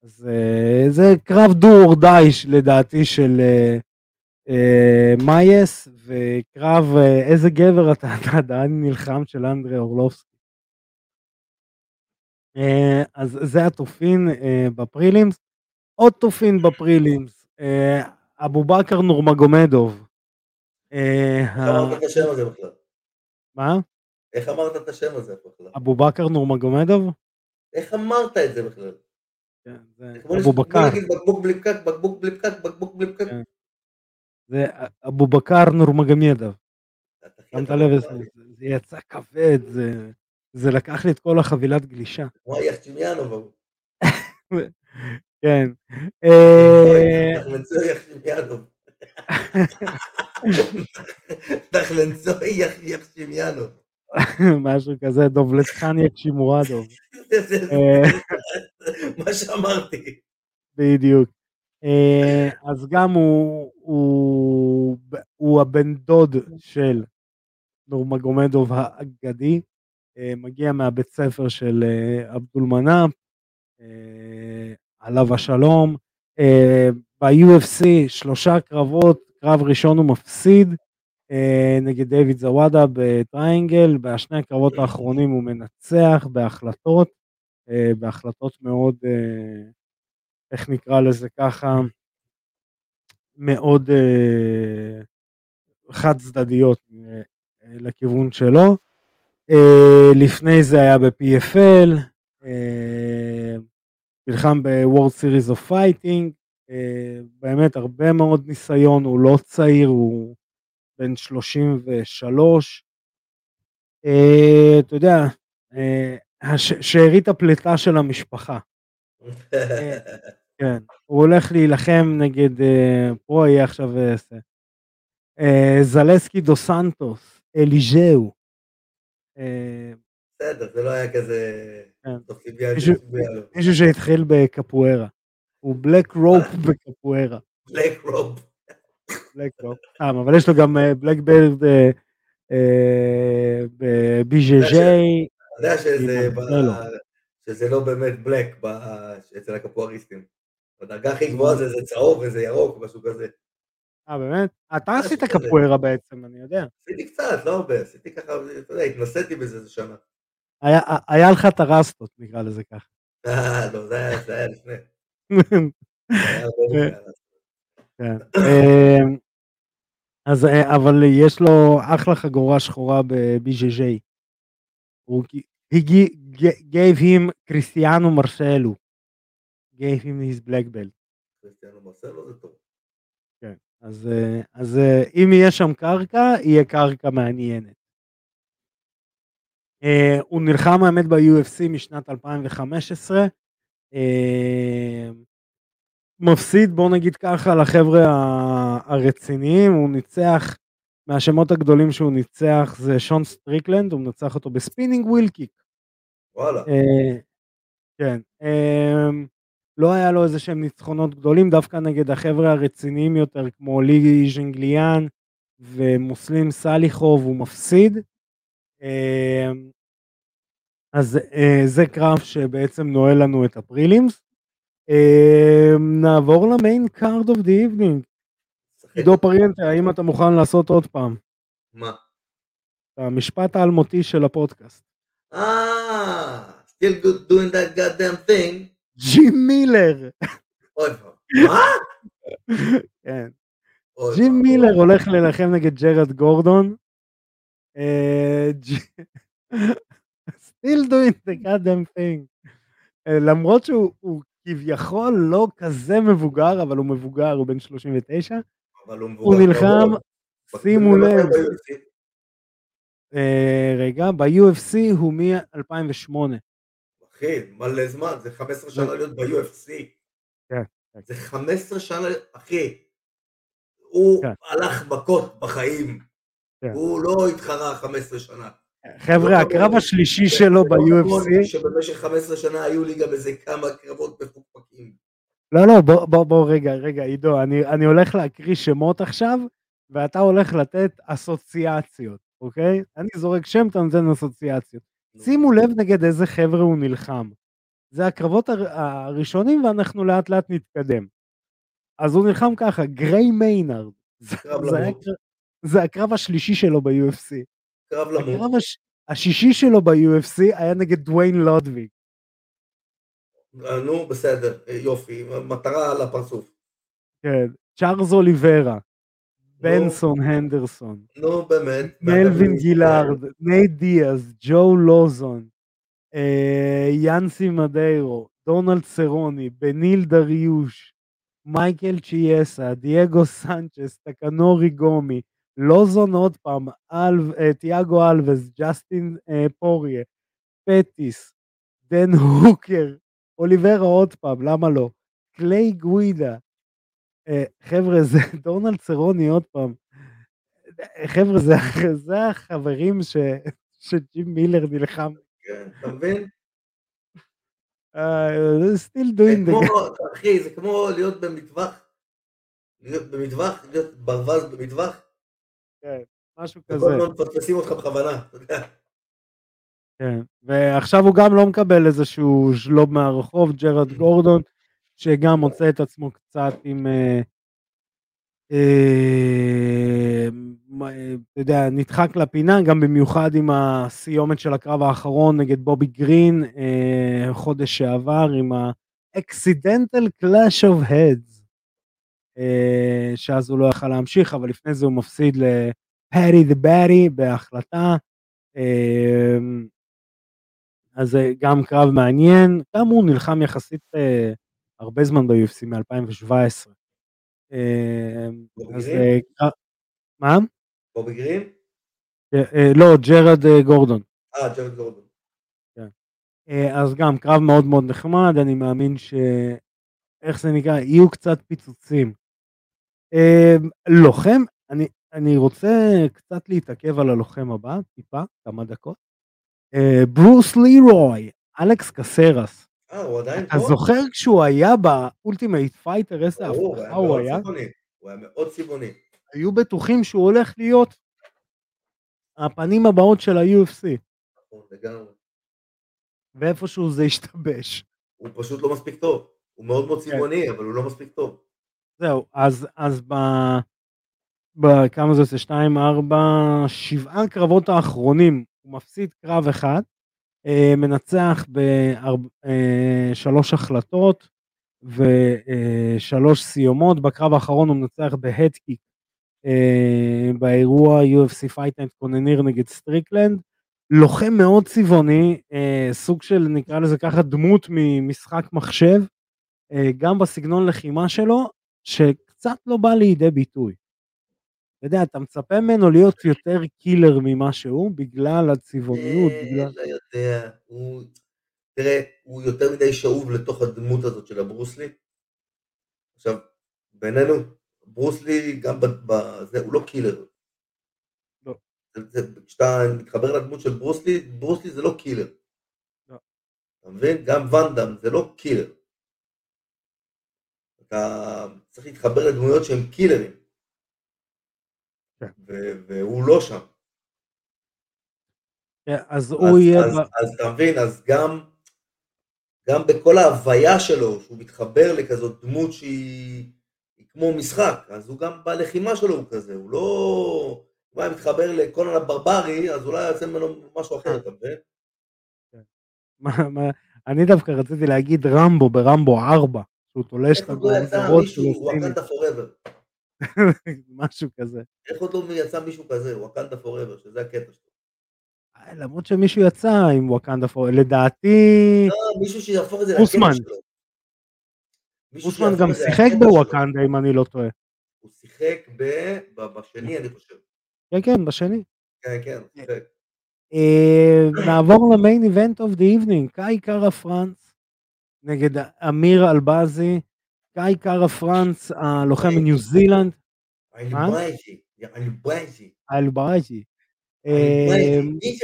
[0.03, 3.77] אז אה, זה קרב דו אור די לדעתי של אה,
[4.49, 8.07] אה, מייס וקרב אה, איזה גבר אתה
[8.37, 10.37] עדיין נלחם של אנדרי אורלובסקי.
[12.57, 15.37] אה, אז זה התופין אה, בפרילימס.
[15.95, 18.01] עוד תופין בפרילימס, אה,
[18.39, 20.07] אבו בכר נורמגומדוב.
[22.31, 22.71] הזה בכלל?
[23.55, 23.79] מה?
[24.33, 25.67] איך אמרת את השם הזה בכלל?
[25.77, 27.13] אבו בכר נורמגומדוב?
[27.73, 28.91] איך אמרת את זה בכלל?
[29.65, 33.25] כן, זה אבו כמו בכר, להגיד בקבוק בלי פקק, בקבוק בלי פקק, בקבוק בלי פקק.
[33.29, 33.41] כן.
[34.47, 34.65] זה
[35.07, 36.53] אבו בכר נורמגומדוב.
[37.51, 38.07] שמת לב, זה-
[38.65, 40.11] יצא כבד, זה-
[40.53, 42.27] זה לקח לי את כל החבילת גלישה.
[42.43, 43.51] כמו היחצ'ימיאנוב ההוא.
[45.41, 45.67] כן.
[46.23, 48.61] אה, תחלנצוי יחצ'ימיאנוב.
[51.71, 53.67] תחלנצוי יחצ'ימיאנוב.
[54.67, 55.29] משהו כזה,
[57.41, 58.01] זה- אה,
[59.25, 60.19] מה שאמרתי.
[60.77, 61.29] בדיוק.
[61.83, 64.97] אה, אז גם הוא, הוא,
[65.37, 67.03] הוא הבן דוד של
[67.87, 69.61] נורמגומדוב האגדי,
[70.17, 71.83] אה, מגיע מהבית ספר של
[72.35, 73.11] אבדול מנאפ,
[73.81, 75.95] אה, עליו השלום.
[77.21, 80.67] ב-UFC שלושה קרבות, קרב ראשון הוא מפסיד
[81.81, 87.09] נגד דיוויד זוואדה בטריינגל, בשני הקרבות האחרונים הוא מנצח בהחלטות,
[87.69, 89.69] אה, בהחלטות מאוד, אה,
[90.51, 91.79] איך נקרא לזה ככה,
[93.37, 95.01] מאוד אה,
[95.91, 97.21] חד צדדיות אה,
[97.63, 98.77] לכיוון שלו.
[99.49, 101.89] אה, לפני זה היה ב-PFL,
[102.45, 103.55] אה,
[104.27, 106.31] נלחם ב-World Series of Fighting,
[106.69, 110.35] אה, באמת הרבה מאוד ניסיון, הוא לא צעיר, הוא
[110.99, 112.83] בן 33.
[114.05, 115.15] אה, אתה יודע,
[115.73, 118.59] אה, הש- שארית הפליטה של המשפחה.
[120.61, 124.15] כן, הוא הולך להילחם נגד, אה, פה יהיה עכשיו אה.
[125.39, 128.31] אה, זלסקי דו סנטוס, אליז'או.
[129.37, 129.93] אה,
[130.41, 131.83] בסדר, זה לא היה כזה...
[132.03, 132.17] כן.
[133.55, 135.07] מישהו- שהתחיל בקפוארה.
[135.59, 137.39] הוא black rope בקפוארה.
[137.69, 138.46] black rope.
[139.37, 139.77] black rope.
[139.95, 141.59] סתם, אבל יש לו גם black belt
[143.77, 145.27] ב-BJJ.
[145.59, 145.77] אתה יודע
[147.49, 148.61] שזה לא באמת black
[149.37, 150.25] אצל הקפואריסטים.
[150.81, 153.27] בדרגה הכי גבוהה זה זה צהוב וזה ירוק, משהו כזה.
[154.09, 154.49] אה, באמת?
[154.77, 155.23] אתה משהו עשית.
[155.23, 156.65] קפוארה בעצם, אני יודע.
[156.89, 159.95] עשיתי קצת, לא הרבה, עשיתי ככה, אתה יודע, התנסיתי בזה איזה שנה.
[160.61, 162.87] היה- לך את הרסטות, נקרא לזה ככה.
[163.27, 163.95] אה, לא, זה
[164.35, 164.73] היה לפני.
[166.09, 167.01] זה היה הרבה לפני.
[167.97, 168.17] כן.
[168.37, 169.17] אמ,
[170.31, 173.81] אז אה, אבל יש לו אחלה חגורה שחורה ב-BJJ.
[175.09, 175.23] הוא
[176.71, 178.75] gave him קריסטיאנו מרסלו.
[179.75, 180.91] gave him his black belt.
[181.41, 182.51] קריסטיאנו מרסלו זה טוב.
[183.41, 183.53] כן.
[183.81, 187.73] אז, אה, אז אה, אם יהיה שם קרקע, יהיה קרקע מעניינת.
[189.83, 193.17] אה, הוא נלחם האמת ב-UFC משנת 2015.
[193.93, 195.09] אה,
[196.19, 200.57] מפסיד, בוא נגיד ככה, לחבר'ה ה- הרציניים, הוא ניצח,
[201.07, 205.51] מהשמות הגדולים שהוא ניצח זה שון סטריקלנד, הוא מנצח אותו ב spinning wheel kick.
[206.35, 206.59] וואלה.
[206.67, 207.19] אה,
[207.97, 208.19] כן.
[208.41, 209.25] אמ,
[209.77, 215.07] לא היה לו איזה שהם ניצחונות גדולים, דווקא נגד החבר'ה הרציניים יותר, כמו לי ג'ינגליאן
[215.59, 217.97] ומוסלים סליחוב, הוא מפסיד.
[218.81, 219.69] אמ,
[220.93, 224.21] אז אה, זה קרב שבעצם נועל לנו את ה prelims.
[224.89, 228.03] אמ, נעבור ל main card of the evening.
[228.97, 231.15] עידו פריאנטה, האם אתה מוכן לעשות עוד פעם?
[231.73, 231.91] מה?
[232.97, 234.83] המשפט האלמותי של הפודקאסט.
[235.33, 238.63] אה, still good doing that goddamn thing.
[238.97, 240.09] ג'ים מילר.
[240.77, 240.89] אוי.
[241.47, 241.59] מה?
[243.03, 243.27] כן.
[244.15, 244.41] ג'ים.
[244.41, 246.75] מילר הולך להילחם נגד ג'רד גורדון.
[247.77, 248.51] אה,
[250.47, 252.49] still doing the goddamn thing.
[253.07, 258.35] אה, למרות שהוא הוא כביכול לא כזה מבוגר, אבל הוא מבוגר, הוא בן 39.
[258.87, 259.89] אבל הוא מבוגר הוא נלחם.
[260.61, 261.25] שימו לב?
[263.15, 266.15] אה, רגע, ב-UFC הוא מ-2008.
[267.13, 269.67] אחי, מלא זמן, זה 15 שנה להיות ב-UFC.
[270.49, 270.99] כן, כן.
[271.05, 272.77] זה 15 שנה, אחי.
[273.89, 274.33] הוא כן.
[274.49, 275.99] הלך מכות בחיים.
[276.73, 278.49] הוא לא התחרה 15 שנה.
[278.97, 279.75] חבר'ה, לא הקרב.
[279.75, 284.21] השלישי שלו ב-UFC, שבמשך 15 שנה היו לי גם איזה כמה קרבות.
[285.51, 289.39] לא, לא, בוא, בוא, בוא, רגע, רגע, עידו, אני, אני הולך להקריא שמות עכשיו,
[289.89, 292.83] ואתה הולך לתת אסוציאציות, אוקיי?
[292.97, 294.83] אני זורק שם, אתה נותן אסוציאציות.
[295.21, 297.29] שימו לב נגד איזה חבר'ה הוא נלחם.
[297.91, 301.07] זה הקרבות הר, הראשונים, ואנחנו לאט לאט נתקדם.
[301.99, 303.93] אז הוא נלחם ככה, גריי מיינארד.
[304.19, 304.35] זה,
[304.69, 304.91] זה, היה
[305.65, 307.35] זה הקרב השלישי שלו ב-UFC.
[307.89, 308.35] קרב למות.
[308.35, 308.77] הקרב הש,
[309.09, 311.87] השישי שלו ב-UFC היה נגד דוויין לודוויג.
[313.57, 316.49] נו, בסדר, יופי, מטרה על הפרצוף.
[317.23, 317.47] כן,
[317.79, 318.77] צ'ארלס אוליברה,
[319.59, 321.05] בנסון הנדרסון.
[321.17, 321.97] נו, באמת.
[322.01, 325.47] מלווין גילארד, נייט דיאז, ג'ו לוזון,
[326.15, 330.93] אה, יאנסי מדיירו, דונלד סרוני, בניל דריוש,
[331.45, 335.21] מייקל צ'יאסה, דייגו סנצ'ס, טקנורי גומי,
[335.57, 340.03] לוזון עוד פעם, אלו, אה, תיאגו אלווס, ג'סטין אה, פוריה,
[340.69, 341.33] פטיס,
[341.83, 342.95] דן הוקר,
[343.37, 344.89] אוליברה עוד פעם, למה לא?
[345.35, 346.37] קליי גווידה,
[347.27, 349.73] אה, חבר'ה, זה דונלד סרוני עוד פעם.
[351.05, 351.53] חבר'ה, זה,
[351.95, 353.17] זה החברים ש,
[353.87, 355.13] שג'ים מילר נלחם.
[355.39, 356.27] כן, אתה מבין?
[358.75, 359.51] Still זה doing the...
[359.51, 359.71] כמו,
[360.13, 361.79] אחי, זה כמו להיות במטווח,
[362.81, 365.01] במטווח, להיות ברווז במטווח,
[365.81, 366.01] כן,
[366.37, 366.85] משהו כזה.
[366.85, 368.67] הזמן מפספסים אותך בכוונה, אתה יודע.
[369.99, 370.19] כן.
[370.43, 374.41] ועכשיו הוא גם לא מקבל איזשהו ז'לוב מהרחוב, ג'רד גורדון,
[374.97, 376.87] שגם מוצא את עצמו קצת עם...
[376.87, 377.21] אה,
[378.51, 380.27] אה,
[380.81, 386.43] אה, אתה יודע, נדחק לפינה, גם במיוחד עם הסיומת של הקרב האחרון נגד בובי גרין,
[387.31, 391.41] חודש שעבר, עם ה-accidental clash of heads,
[393.15, 397.95] שאז הוא לא יכל להמשיך, אבל לפני זה הוא מפסיד לפאדי the Baddy בהחלטה.
[400.97, 404.33] אז זה גם קרב מעניין, גם הוא נלחם יחסית אה,
[404.79, 406.69] הרבה זמן ב-UFC מ-2017.
[407.53, 408.27] אה,
[408.75, 408.87] אז?
[408.87, 409.49] אה,
[410.19, 410.37] מה?
[410.95, 411.43] בובי גרין?
[412.33, 414.01] אה, אה, לא, ג'רד אה, גורדון.
[414.35, 415.03] אה, ג'רד גורדון.
[416.49, 419.13] אה, אז גם קרב מאוד מאוד נחמד, אני מאמין ש...
[420.21, 420.79] איך זה נקרא?
[420.79, 422.13] יהיו קצת פיצוצים.
[423.13, 423.55] אה,
[423.89, 425.67] לוחם, אני, אני רוצה
[426.13, 429.06] קצת להתעכב על הלוחם הבא, טיפה, כמה דקות.
[429.73, 432.67] אה, ברוס לירוי, אלכס קסרס.
[432.91, 433.67] אה, הוא עדיין אתה פה?
[433.67, 437.39] זוכר כשהוא היה באולטימייט פייטר, איזה הבטחה הוא היה?
[437.99, 438.91] הוא היה מאוד צבעוני.
[439.33, 440.95] היו בטוחים שהוא הולך להיות
[442.37, 443.97] הפנים הבאות של ה-UFC,
[444.37, 445.11] נכון, לגמרי.
[446.35, 447.85] ואיפשהו זה השתבש.
[448.17, 449.27] הוא פשוט לא מספיק טוב.
[449.53, 450.11] הוא מאוד מאוד כן.
[450.11, 451.41] צבעוני, אבל הוא לא מספיק טוב.
[451.99, 453.13] זהו, אז, אז ב...
[454.55, 455.37] בכמה זה עושה?
[455.37, 456.17] שתיים, ארבע,
[456.67, 459.81] שבעה קרבות האחרונים, הוא מפסיד קרב אחד,
[460.45, 461.45] אה, מנצח
[463.15, 464.29] בשלוש החלטות
[464.83, 468.79] ושלוש סיומות, בקרב האחרון הוא מנצח ב head kick
[469.45, 473.41] אה, באירוע UFC Fight Night קנונייר נגד סטריקלנד,
[473.89, 479.01] לוחם מאוד צבעוני, אה, סוג של נקרא לזה ככה דמות ממשחק מחשב,
[479.71, 481.49] אה, גם בסגנון לחימה שלו,
[481.83, 483.75] שקצת לא בא לידי ביטוי.
[484.87, 489.71] יודע, אתה מצפה ממנו להיות יותר killer ממה שהוא, בגלל הצבעוניות, אה, בגלל...
[489.75, 490.49] לא יודע.
[490.65, 491.03] הוא...
[491.73, 494.89] תראה, הוא יותר מדי שאוב לתוך הדמות הזאת של הברוסלי.
[496.15, 496.37] עכשיו,
[496.93, 497.33] בינינו,
[497.87, 500.25] ברוסלי גם בזה, הוא לא killer.
[501.45, 501.55] לא.
[502.47, 502.65] כשאתה
[502.99, 505.27] מתחבר לדמות של ברוסלי, ברוסלי זה לא קילר.
[506.09, 506.17] לא.
[506.79, 507.25] אתה מבין?
[507.25, 508.73] גם ואנדאם זה לא קילר.
[510.81, 513.46] אתה צריך להתחבר לדמויות שהם קילרים.
[515.19, 515.27] כן.
[515.87, 516.59] והוא לא שם.
[518.85, 519.79] כן, אז הוא יהיה...
[519.79, 521.39] אז, אתה מבין, אז גם,
[522.69, 526.51] גם בכל ההוויה שלו, שהוא מתחבר לכזאת דמות שהיא
[526.97, 529.79] היא כמו משחק, אז הוא גם בלחימה שלו הוא כזה, הוא לא...
[530.89, 534.57] הוא היה מתחבר לקונן הברברי, אז אולי יוצא ממנו משהו אחר, אתה מבין?
[536.19, 536.69] מה-
[537.07, 539.61] אני דווקא רציתי להגיד רמבו ברמבו 4,
[539.91, 540.55] שהוא תולש את לא
[541.19, 542.47] מישהו, שלו סינית, וואקנדה פוראבר?
[543.89, 544.61] משהו כזה.
[544.89, 547.71] איך עוד לא יצא מישהו כזה, וואקנדה פוראבר, שזה הקטע שלו.
[548.57, 553.29] אה, למרות שמישהו יצא עם וואקנדה פור, לדעתי לא, מישהו שיהפוך את זה אוסמן.
[553.31, 553.55] לקטע שלו.
[555.25, 556.09] אוסמן גם שיחק.
[556.19, 557.47] בוואקנדה אם אני לא טועה.
[557.99, 560.35] הוא שיחק ב- בשני, אני חושב.
[560.91, 561.63] כן, כן, בשני.
[562.01, 562.83] כן, כן, הוא שיחק.
[563.53, 567.53] אה, נעבור ל main event of the evening, קאי קארה פרנס
[568.23, 568.57] נגד
[568.89, 570.01] אמיר אלבזי,
[570.57, 573.13] קאי קארה פרנס, הלוחם מניו זילנד,
[573.75, 573.83] אה,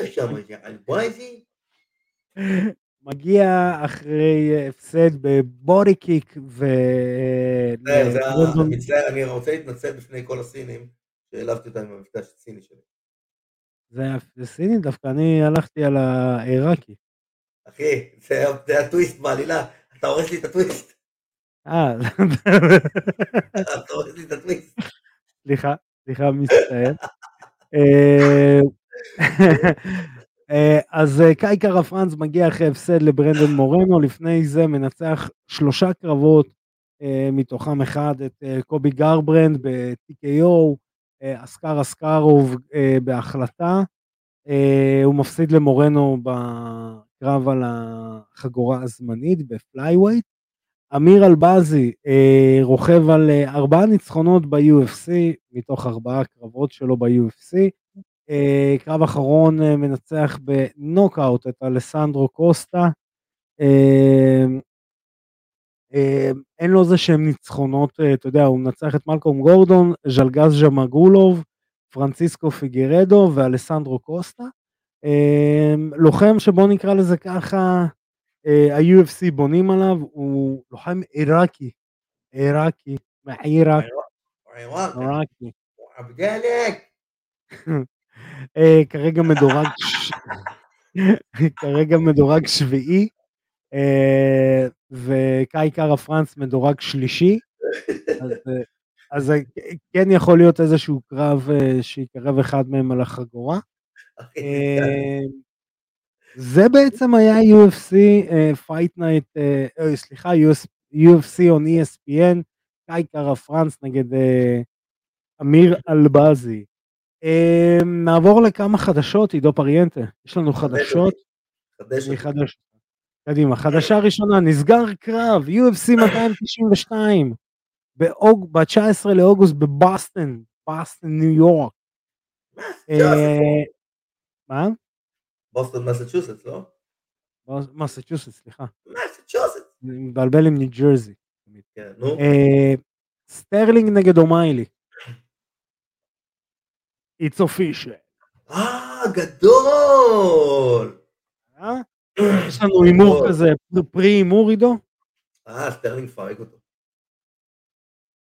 [0.06, 0.36] שם?
[0.66, 1.44] אני בייג'י?
[3.02, 6.66] מגיע אחרי הפסד בבודי קיק ו...
[7.86, 10.88] זה, זה ה- ללונדון- מצטער, אני רוצה להתנצל בפני כל הסינים,
[11.32, 12.78] שהעלבתי אותם עם המפגש הסיני שלי.
[14.36, 16.96] זה סיני דווקא, אני הלכתי על העיראקי.
[17.68, 18.10] אחי,
[18.68, 19.66] זה הטוויסט בעלילה,
[19.98, 20.93] אתה הורס לי את הטוויסט.
[21.68, 21.96] אה,
[23.62, 23.72] אתה
[24.16, 24.80] לי את הטוויסט.
[25.44, 26.94] סליחה, סליחה, מצטער.
[27.74, 28.60] אה,
[30.52, 35.94] אה, אז אה, קאי קארה פרנס מגיע אחרי הפסד לברנדון מורנו, לפני זה מנצח שלושה
[35.94, 36.48] קרבות,
[37.02, 40.76] אה, מתוכם אחד את אה, קודי גרברנדט ב-TKO,
[41.24, 43.84] אה, אסקר אסקרוב אה, בהחלטה,
[44.48, 50.26] אה, הוא מפסיד למורנו בקרב על החגורה הזמנית ב flyweight.
[50.96, 55.12] אמיר אלבזי אה, רוכב על אה, ארבעה ניצחונות ב-UFC,
[55.52, 57.70] מתוך ארבעה קרבות שלו ב-UFC.
[58.30, 62.90] אה, קרב אחרון אה, מנצח בנוקאוט את אלסנדרו קוסטה.
[63.62, 64.46] אה,
[65.94, 70.60] אה, אין לו איזה שהם ניצחונות, אה, אתה יודע, הוא מנצח את מלקום גורדון, ז'לגז
[70.60, 71.44] ז'מגולוב,
[71.94, 74.44] פרנציסקו פיגרדו ואלסנדרו קוסטה.
[75.06, 77.86] אה, לוחם שבוא נקרא לזה ככה,
[78.46, 81.72] ה-UFC בונים עליו, הוא לוחם עיראקי,
[82.32, 83.86] עיראקי, מעיראק,
[84.56, 85.52] עיראקי.
[85.98, 86.84] עבדלק.
[88.58, 89.68] אה, כרגע מדורג,
[91.62, 93.08] כרגע מדורג שביעי,
[93.74, 97.40] אה, וקאי קארה פרנס מדורג שלישי,
[99.12, 103.60] אז, אה, אה, כן יכול להיות איזשהו קרב אה, שיקרב אחד מהם על החגורה.
[106.36, 107.96] זה בעצם היה UFC
[108.56, 109.26] Fight Night,
[109.96, 110.32] סליחה,
[110.94, 112.42] UFC on ESPN,
[112.88, 114.62] קאי קארה פרנס נגד אה,
[115.42, 116.66] אמיר אלבזי.
[117.24, 121.14] אה, נעבור לכמה חדשות, עידו פריאנטה, יש לנו חדשות,
[122.16, 122.58] חדש.
[123.30, 127.34] קדימה, חדשה ראשונה, נסגר קרב, UFC 292,
[127.98, 131.74] ב-19 לאוגוסט בבוסטון, בוסטון, ניו יורק.
[134.50, 134.68] מה?
[135.54, 136.62] בוסטון מסצ'וסטס, לא?
[137.74, 138.66] מסצ'וסט, סליחה.
[138.86, 139.62] מסצ'וסטס.
[139.82, 141.14] מבלבל עם ניו ג'רזי.
[141.76, 142.08] כן, נו.
[142.20, 142.74] אה,
[143.28, 144.66] סטרלינג נגד אומיילי.
[147.24, 147.92] It's official.
[148.50, 151.02] אה, גדול!
[151.58, 151.74] אה?
[152.48, 153.46] יש לנו הימור כזה,
[153.92, 154.78] פרי הימור עידו?
[155.48, 156.58] אה, סטרלינג פרק אותו.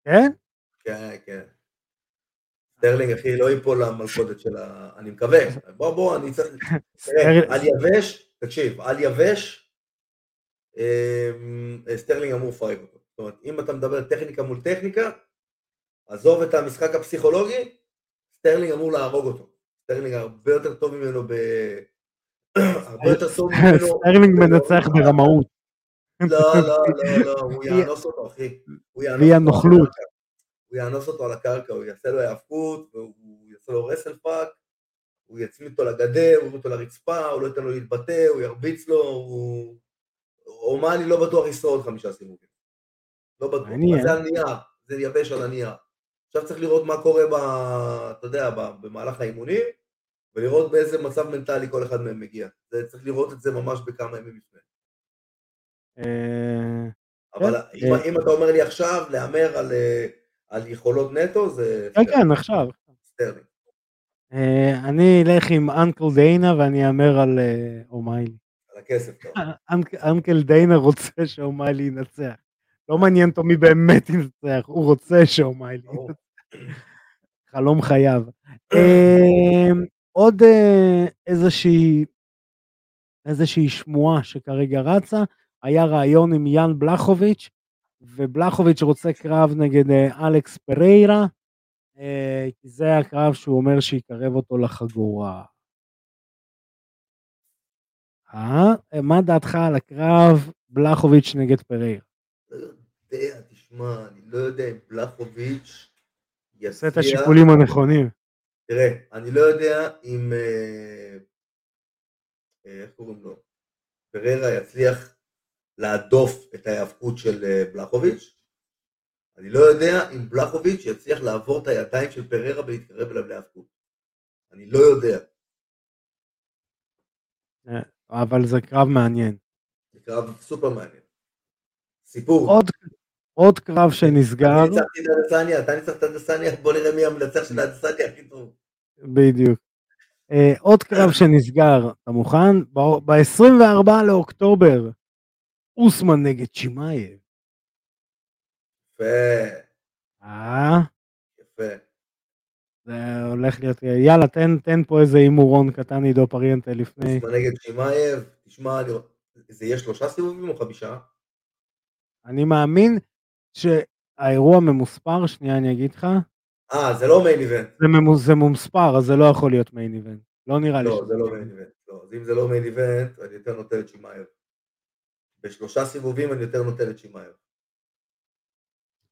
[0.05, 0.31] כן?
[0.79, 1.43] כן, כן.
[2.79, 4.89] סטרלינג, אחי, לא ייפול למלכודת של ה...
[4.97, 5.39] אני מקווה.
[5.77, 6.73] בוא, בוא, אני צריך...
[7.05, 9.71] תראה, על יבש, תקשיב, על יבש,
[10.77, 12.97] אמ, סטרלינג אמור לפרק אותו.
[13.09, 15.11] זאת אומרת, אם אתה מדבר טכניקה מול טכניקה,
[16.07, 17.75] עזוב את המשחק הפסיכולוגי,
[18.39, 19.49] סטרלינג אמור להרוג אותו.
[19.83, 21.33] סטרלינג הרבה יותר טוב ממנו ב...
[22.57, 23.87] הרבה יותר טוב ממנו...
[23.97, 25.47] סטרלינג מנצח ברמאות.
[26.21, 28.59] לא, לא, לא, לא, הוא יאנוס אותו, אחי.
[28.91, 30.08] הוא יאנוס אותו.
[30.69, 34.49] הוא יאנוס אותו על הקרקע, הוא יעשה לו היאבקות, והוא יעשה לו wrestle fuck,
[35.25, 38.87] הוא יצמיד אותו לגדר, הוא יוריד אותו לרצפה, הוא לא ייתן לו להתבטא, הוא ירביץ
[38.87, 39.77] לו, הוא...
[40.47, 42.49] אומיילי לא בטוח ישרוד חמישה סיבובים.
[43.41, 43.67] לא בטוח.
[43.67, 43.93] מעניין.
[43.93, 44.55] אבל זה על נייר,
[44.85, 45.69] זה יבש על הנייר.
[46.27, 47.33] עכשיו צריך לראות מה קורה, ב,
[48.11, 48.49] אתה יודע,
[48.81, 49.61] במהלך האימונים,
[50.35, 52.47] ולראות באיזה מצב מנטלי כל אחד מהם מגיע.
[52.71, 54.59] זה, צריך לראות את זה ממש בכמה ימים לפני.
[55.99, 56.89] אה,
[57.35, 57.87] אבל כן.
[57.87, 60.07] אם, אם אתה אומר לי עכשיו להמר על, אה,
[60.49, 62.67] על יכולות נטו, זה כן, כן, עכשיו.
[63.05, 63.43] סטרלינג.
[64.33, 68.37] אה, אני אלך עם uncle דיינה ואני אאמר על אה, אומיילי.
[68.73, 69.13] על הכסף.
[69.71, 72.35] unc- uncle דיינה רוצה שאומיילי ינצח.
[72.89, 75.87] לא מעניין אותו מי באמת ינצח, הוא רוצה שאומיילי.
[75.87, 76.13] ינצח.
[77.51, 78.23] חלום חייו.
[80.11, 82.05] עוד אה, איזושהי
[83.25, 85.23] איזושהי שמועה שכרגע רצה,
[85.63, 87.49] היה ראיון עם יאן בלחוביץ',
[88.01, 91.25] ובלחוביץ' רוצה קרב נגד אה, אלכס פריירה,
[91.97, 95.45] אה, כי זה הקרב שהוא אומר שיקרב אותו לחגורה.
[98.33, 99.01] אה?
[99.03, 102.01] מה דעתך על הקרב בלחוביץ' נגד פריירה?
[102.49, 102.57] לא
[103.11, 105.89] יודע, תשמע, אני לא יודע אם בלחוביץ'
[106.67, 106.97] עושה את יצליח.
[106.97, 108.09] השיקולים הנכונים.
[108.67, 110.33] תראה, אני לא יודע אם...
[110.33, 111.17] אה,
[112.65, 113.39] איך קוראים לו?
[114.11, 115.18] פררה יצליח
[115.79, 118.35] להדוף את ההיאבקות של אה, בלחוביץ'.
[119.37, 123.65] אני לא יודע אם בלחוביץ' יצליח לעבור את הידיים של פררה ולהתקרב אליו להיאבקות.
[124.51, 125.19] אני לא יודע.
[128.09, 129.37] אבל זה קרב מעניין.
[129.93, 131.03] זה קרב סופר מעניין.
[132.05, 132.49] סיפור.
[132.49, 132.65] עוד,
[133.33, 137.49] עוד קרב שנסגר, אני ניצחתי את אדסניה, אתה ניצחת את אדסניה, בוא נראה מי המנצח
[137.49, 138.55] של אדסניה הכי טוב.
[138.97, 139.59] בדיוק.
[140.31, 142.63] אה, עוד קרב שנסגר, אתה מוכן?
[143.05, 144.89] ב-24 לאוקטובר,
[145.79, 147.19] אוסמן נגד צ'ימאייב.
[148.93, 149.55] יפה,
[150.23, 150.79] אה?
[151.39, 151.73] יפה.
[152.85, 157.15] זה הולך להיות, יאללה, תן, תן פה איזה הימורון קטן עידו פריאנטה לפני.
[157.15, 158.81] אוסמן נגד צ'ימאייב, תשמע.
[159.49, 160.97] זה יהיה שלושה סיבובים או חמישה?
[162.25, 162.99] אני מאמין
[163.53, 166.07] שהאירוע ממוספר, שנייה אני אגיד לך,
[166.73, 167.67] אה, זה לא מיין איבנט.
[167.79, 170.19] זה, ממו, זה ממוספר, אז זה לא יכול להיות מיין איבנט.
[170.47, 171.73] לא נראה לי לא, זה לא מיין איבנט.
[171.87, 174.25] לא, אז אם זה לא מיין איבנט, אני יותר נוטה את שימאייב.
[175.43, 177.31] בשלושה סיבובים אני יותר נוטה את שימאייב.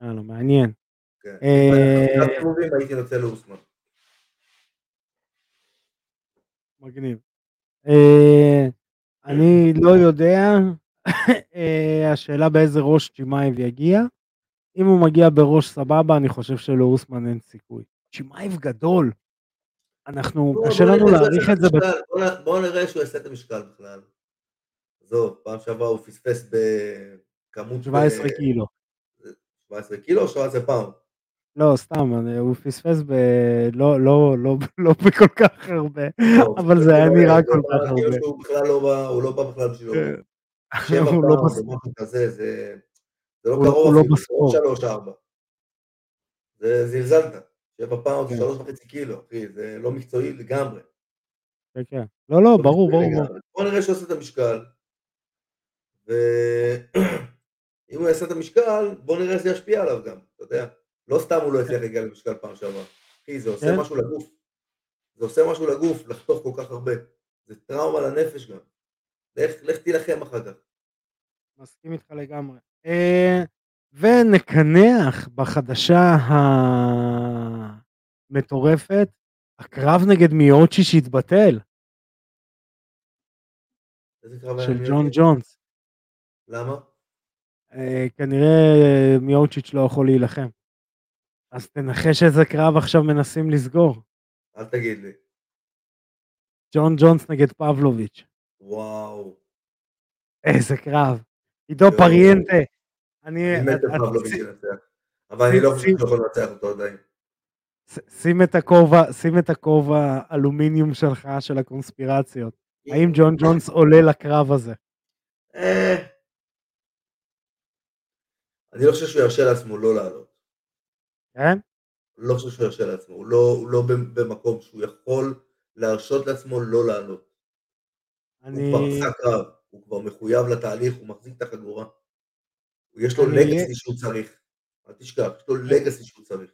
[0.01, 0.71] יאללה, מעניין.
[1.19, 1.35] כן.
[1.43, 3.55] אה, בשלושה סיבובים הייתי נוטה לאוסמן.
[6.79, 7.17] מגניב.
[7.87, 8.67] אה,
[9.25, 10.57] אני לא יודע,
[11.55, 14.01] אה, השאלה באיזה ראש צ'ימאייב יגיע.
[14.77, 17.83] אם הוא מגיע בראש סבבה, אני חושב שלאוסמן אין סיכוי.
[18.15, 19.11] צ'ימאייב גדול.
[20.07, 21.67] אנחנו, קשה לנו להעריך את זה.
[22.43, 24.01] בוא נראה שהוא יעשה את המשקל בכלל.
[25.07, 27.83] עזוב, פעם שעברה הוא פספס בכמות...
[27.83, 28.65] 17 אה, קילו.
[29.67, 30.93] 17 קילו או 17 פאונד?
[31.55, 33.11] לא, סתם, הוא פספס ב...
[33.73, 36.01] לא, לא, לא, לא בכל כך הרבה,
[36.39, 38.17] לא, אבל זה היה נראה זה כל נראה כך הרבה.
[38.21, 39.93] שהוא בכלל לא בא, הוא לא בא בכלל בשבילו.
[39.93, 40.13] כן.
[40.87, 41.77] שבע הוא לא או בספורט.
[41.81, 42.75] משהו כזה, זה
[43.43, 44.07] זה לא הוא- קרוב הוא לא זה.
[44.09, 45.11] לא שלוש ארבע.
[46.59, 47.33] זה זלזלת.
[47.81, 48.39] שבע פאונד זה כן.
[48.41, 50.81] שלוש וחצי קילו, אחי, זה לא מקצועי לגמרי.
[51.75, 52.03] כן, כן.
[52.29, 53.11] לא, לא, ברור, ברור.
[53.55, 54.59] בוא נראה שהוא עושה את המשקל.
[56.07, 60.67] ואם הוא יעשה את המשקל, בוא נראה איך זה ישפיע עליו גם, אתה יודע.
[61.07, 62.83] לא סתם הוא לא הצליח להגיע למשקל פעם שעברה.
[63.23, 63.79] אחי, זה עושה כן.
[63.79, 64.29] משהו לגוף.
[65.15, 66.91] זה עושה משהו לגוף, לחתוך כל כך הרבה.
[67.45, 68.57] זה טראומה לנפש גם.
[69.35, 70.59] לך, לך תילחם אחר כך.
[71.57, 72.59] מסכים איתך לגמרי.
[72.85, 73.43] אה,
[73.93, 76.15] ונקנח בחדשה
[78.29, 79.09] המטורפת,
[79.59, 81.59] הקרב נגד מיוצ'י שהתבטל,
[84.65, 84.85] של?
[84.87, 85.56] ג'ון ג'ונס.
[86.47, 86.75] למה?
[87.73, 90.47] אה, כנראה מיוצ'יץ' לא יכול להילחם.
[91.51, 93.95] אז תנחש איזה קרב עכשיו מנסים לסגור.
[94.57, 95.11] אל תגיד לי.
[96.75, 98.23] ג'ון ג'ונס נגד פבלוביץ'.
[98.61, 99.35] וואו.
[100.43, 101.23] איזה קרב.
[101.67, 101.97] עידו יואו.
[101.97, 102.53] פריאנטה.
[103.25, 103.55] אני...
[103.55, 104.85] אני מת את- את- בפבלוביץ' ינצח.
[105.31, 106.97] אבל אני לא חושב שהוא יכול לנצח אותו עדיין.
[108.09, 112.53] שים את הכובע, שים את הכובע אלומיניום שלך של הקונספירציות.
[112.91, 114.73] האם ג'ון ג'ונס עולה לקרב הזה?
[118.73, 120.33] אני לא חושב שהוא ירשה לעצמו לא לעלות.
[121.33, 121.57] כן?
[122.17, 123.15] לא חושב שהוא ירשה לעצמו.
[123.15, 123.81] הוא לא, הוא לא
[124.13, 125.39] במקום שהוא יכול
[125.75, 127.29] להרשות לעצמו לא לעלות.
[128.43, 128.61] אני...
[128.71, 131.85] הוא כבר עשה קרב, הוא כבר מחויב לתהליך, הוא מחזיק את החגורה.
[132.97, 134.39] יש לו אני- לגאסי שהוא צריך.
[134.87, 136.51] אל תשכח, יש לו לגאסי שהוא צריך.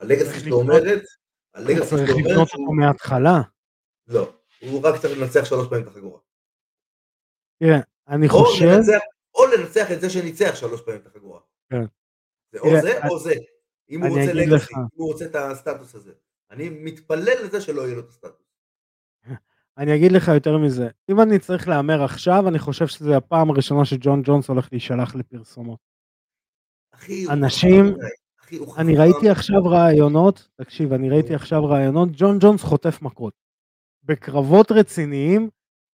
[0.00, 1.02] הלגאסי צריך שלו לבנות- אומרת,
[1.54, 2.62] הלגאסי צריך שלו אומרת לבנות שהוא...
[2.62, 3.40] אותו מההתחלה.
[4.06, 6.18] לא, הוא רק צריך לנצח שלוש פעמים את החגורה.
[7.58, 8.66] תראה, אני או חושב...
[9.34, 11.40] או לנצח את זה שניצח שלוש פעמים את החגורה.
[11.70, 11.84] כן.
[12.52, 13.34] זה או זה או זה.
[13.90, 14.74] אם הוא רוצה לגאסי.
[14.74, 16.12] אם הוא רוצה את הסטטוס הזה.
[16.50, 18.46] אני מתפלל לזה שלא יהיה לו את הסטטוס.
[19.78, 20.88] אני אגיד לך יותר מזה.
[21.10, 25.78] אם אני צריך להמר עכשיו, אני חושב שזו הפעם הראשונה שג'ון ג'ונס הולך להישלח לפרסומות.
[26.94, 27.94] אחי, אנשים-.
[28.40, 28.96] אחי, אני.
[28.96, 33.34] ראיתי עכשיו רעיונות, תקשיב, אני ראיתי עכשיו רעיונות, ג'ון ג'ונס חוטף מכות.
[34.04, 35.50] בקרבות רציניים,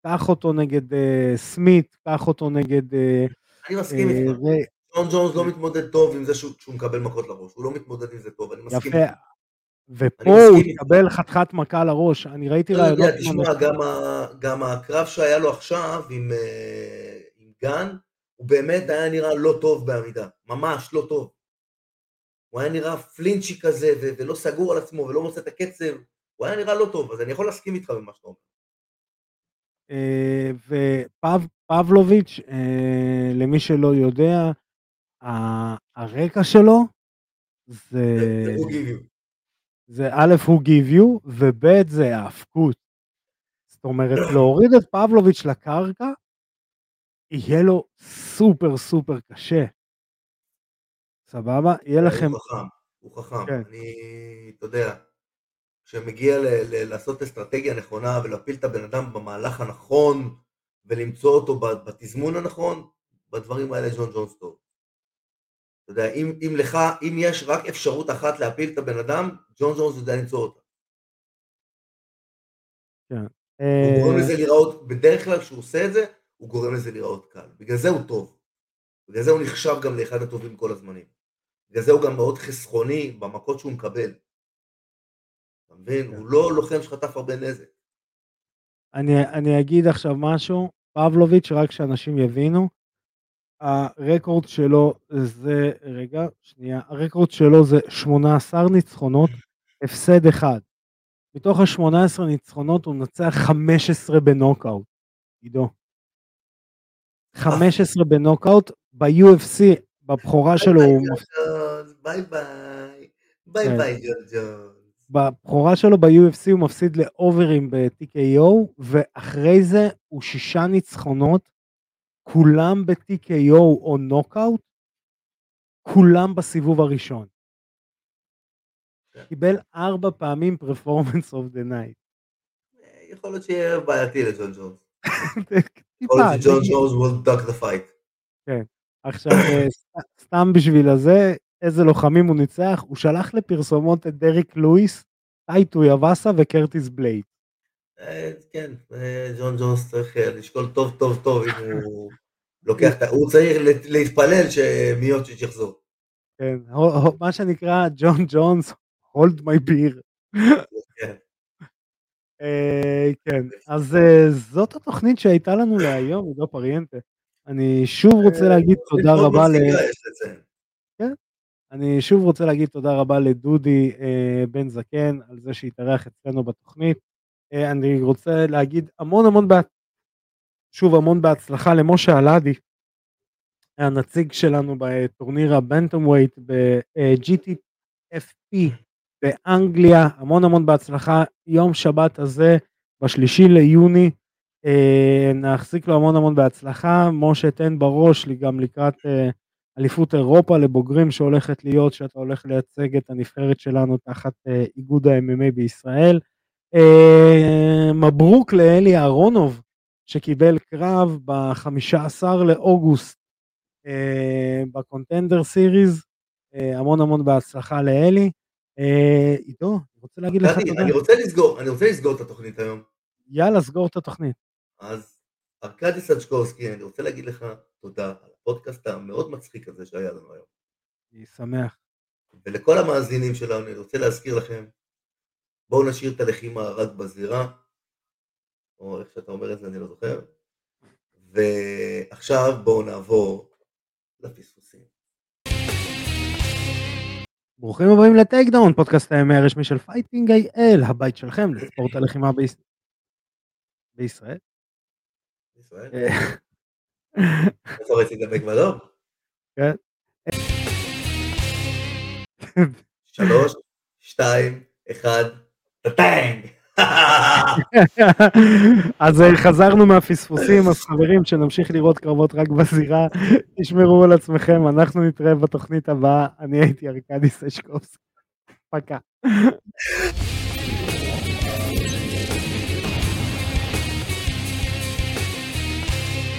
[0.07, 2.95] קח אותו נגד אה, סמית, קח אותו נגד...
[2.95, 3.27] אה,
[3.69, 4.76] אני מסכים אה, איתך.
[4.97, 7.53] ג'ון ג'ונס לא מתמודד טוב עם זה שהוא שהוא מקבל מכות לראש.
[7.55, 9.13] הוא לא מתמודד עם זה טוב, אני מסכים יפה.
[9.91, 10.59] ופה הוא.
[10.59, 14.63] יקבל חתיכת מכה לראש, אני ראיתי לא יודע, רעיונות עם תשמע, אנשים- גם, ה, גם
[14.63, 17.97] הקרב שהיה לו עכשיו עם, אה, עם גן,
[18.37, 21.31] הוא באמת היה נראה לא טוב בעמידה, ממש לא טוב.
[22.51, 25.85] הוא היה נראה פלינצ'י כזה, ו- ולא סגור על עצמו, ולא מוצא את הקצב,
[26.37, 28.37] הוא היה נראה לא טוב, אז אני יכול להסכים איתך במה שאתה אומר.
[29.91, 30.51] אה,
[31.71, 34.51] ופבלוביץ', אה, למי שלא יודע,
[35.97, 36.79] הרקע שלו
[37.67, 38.17] זה,
[39.89, 42.77] זה- א' הוא give you, וב' זה האבקות.
[43.69, 46.09] זאת אומרת, להוריד את פבלוביץ' לקרקע,
[47.31, 49.65] יהיה לו סופר סופר קשה.
[51.31, 51.75] סבבה?
[51.85, 52.27] יהיה לכם...
[52.33, 52.67] הוא חכם,
[52.99, 53.47] הוא חכם.
[53.47, 53.63] כן.
[53.69, 53.95] אני,
[54.59, 54.99] אתה יודע,
[55.85, 60.37] כשמגיע ל- ל- לעשות אסטרטגיה נכונה ולהפיל את הבן אדם במהלך הנכון
[60.85, 62.89] ולמצוא אותו בתזמון הנכון,
[63.31, 64.59] בדברים האלה ג'ון ג'ונס טוב.
[65.87, 69.77] אתה יודע, אם, אם לך, אם יש רק אפשרות אחת להפיל את הבן אדם, ג'ון
[69.79, 70.61] ג'ונס יודע למצוא אותה.
[73.11, 76.05] הוא גורם אה, לזה להיראות, בדרך כלל כשהוא עושה את זה,
[76.37, 77.49] הוא גורם לזה להיראות קל.
[77.57, 78.39] בגלל זה הוא טוב.
[79.09, 81.05] בגלל זה הוא נחשב גם לאחד הטובים כל הזמנים.
[81.71, 84.15] בגלל זה הוא גם מאוד חסכוני במכות שהוא מקבל.
[85.67, 86.11] אתה מבין?
[86.11, 86.17] כן.
[86.17, 87.69] הוא לא לוחם שחטף הרבה נזק.
[88.95, 92.69] אני, אני אגיד עכשיו משהו, פבלוביץ', רק שאנשים יבינו,
[93.61, 99.31] הרקורד שלו זה, רגע, שנייה, הרקורד שלו זה 18 ניצחונות,
[99.83, 100.61] הפסד אחד.
[101.35, 104.87] מתוך ה-18 ניצחונות הוא מנצח 15 בנוקאוט,
[105.43, 105.69] עידו.
[107.35, 111.01] 15 בנוקאוט, ב-UFC, בבכורה שלו הוא
[112.03, 113.09] ביי ביי.
[113.47, 113.77] ביי כן.
[113.77, 114.77] ביי ג'ון.
[115.11, 121.49] בבכורה שלו ב-UFC הוא מפסיד לאוברים ב-TKO, ואחרי זה הוא שישה ניצחונות,
[122.33, 124.61] כולם ב-TKO או נוקאוט,
[125.83, 127.27] כולם בסיבוב הראשון.
[129.13, 129.25] כן.
[129.29, 131.97] קיבל ארבע פעמים performance of the night.
[133.11, 134.77] יכול להיות שיהיה בעייתי לג'ון ג'ונס.
[136.01, 136.61] יכול להיות שג'ון.
[136.71, 137.97] ג'ונס will duck the fight.
[139.03, 144.57] עכשיו, אה, סת- סתם בשביל הזה, איזה לוחמים הוא ניצח, הוא שלח לפרסומות את דריק
[144.57, 145.05] לואיס,
[145.51, 147.25] טייטו יבסה וקרטיס בלייד.
[148.01, 152.11] אה, כן, אה, ג'ון ג'ונס צריך אה, לשקול טוב טוב טוב אם הוא
[152.63, 153.09] לוקח את ה...
[153.09, 153.57] הוא צריך
[153.89, 155.81] להתפלל שמיוטשיץ' יחזור.
[156.39, 156.59] כן,
[157.21, 158.73] מה שנקרא ג'ון ג'ונס,
[159.17, 160.01] hold my beer.
[160.97, 161.15] כן.
[163.25, 163.97] כן, אז
[164.53, 166.97] זאת התוכנית שהייתה לנו להיום, עידו פריאנטה.
[167.47, 169.53] אני שוב רוצה להגיד תודה רבה ל...
[169.53, 170.41] לציין.
[171.73, 173.93] אני שוב רוצה להגיד תודה רבה לדודי
[174.51, 176.99] בן זקן על זה שהתארח אצלנו בתוכנית.
[177.53, 179.61] אה, אני רוצה להגיד המון המון, בה...
[180.73, 182.55] שוב המון בהצלחה למשה אלעדי,
[183.79, 187.57] הנציג שלנו בטורניר הבנטום ווייט ב-GTFP
[189.23, 192.57] באנגליה, המון המון בהצלחה, יום שבת הזה
[193.03, 194.11] בשלישי ליוני,
[194.67, 199.31] אה, נחזיק לו המון המון בהצלחה, משה תן בראש לי גם לקראת אה,
[199.79, 205.53] אליפות אירופה לבוגרים שהולכת להיות, שאתה הולך לייצג את הנבחרת שלנו תחת אה, איגוד ה-MMA
[205.55, 206.21] בישראל.
[206.75, 209.61] אה, מברוק לאלי אהרונוב,
[210.07, 213.19] שקיבל קרב ב-15 לאוגוסט
[213.87, 216.03] אה, בקונטנדר סיריז,
[216.55, 218.31] אה, המון המון בהצלחה לאלי.
[218.79, 220.83] אה, עידו, אני רוצה להגיד לך תודה.
[220.83, 222.83] אני רוצה לסגור, אני רוצה לסגור את התוכנית היום.
[223.29, 224.37] יאללה, סגור את התוכנית.
[224.81, 225.19] אז
[225.65, 227.45] ארכדי סצ'קובסקי, אני רוצה להגיד לך
[227.81, 230.45] תודה על הפודקאסט המאוד מצחיק הזה שהיה לנו היום.
[231.13, 231.77] אני שמח.
[232.47, 234.65] ולכל המאזינים שלנו, אני רוצה להזכיר לכם,
[235.69, 237.53] בואו נשאיר את הלחימה רק בזירה,
[238.79, 240.21] או איך שאתה אומר את זה, אני לא זוכר.
[241.33, 243.51] ועכשיו בואו נעבור
[244.21, 244.85] לפספוסים.
[247.59, 252.55] ברוכים הבאים לטייק דאון, פודקאסט ה-MMA הרשמי של Fighting IL, הבית שלכם לספורט הלחימה ביש...
[253.95, 254.39] בישראל.
[255.57, 255.91] ישראל?
[255.95, 256.37] אה,
[257.81, 258.79] איפה רציתי לדבק בדום?
[259.57, 259.73] כן.
[263.07, 263.53] שלוש,
[264.01, 265.46] שתיים, אחד,
[265.87, 266.47] טאטאנג!
[268.99, 273.07] אז אה, חזרנו מהפספוסים, אז חברים, שנמשיך לראות קרבות רק בזירה,
[273.61, 278.07] תשמרו על עצמכם, אנחנו נתראה בתוכנית הבאה, אני הייתי ארקדי סשקובסקי.
[278.71, 278.99] פקה.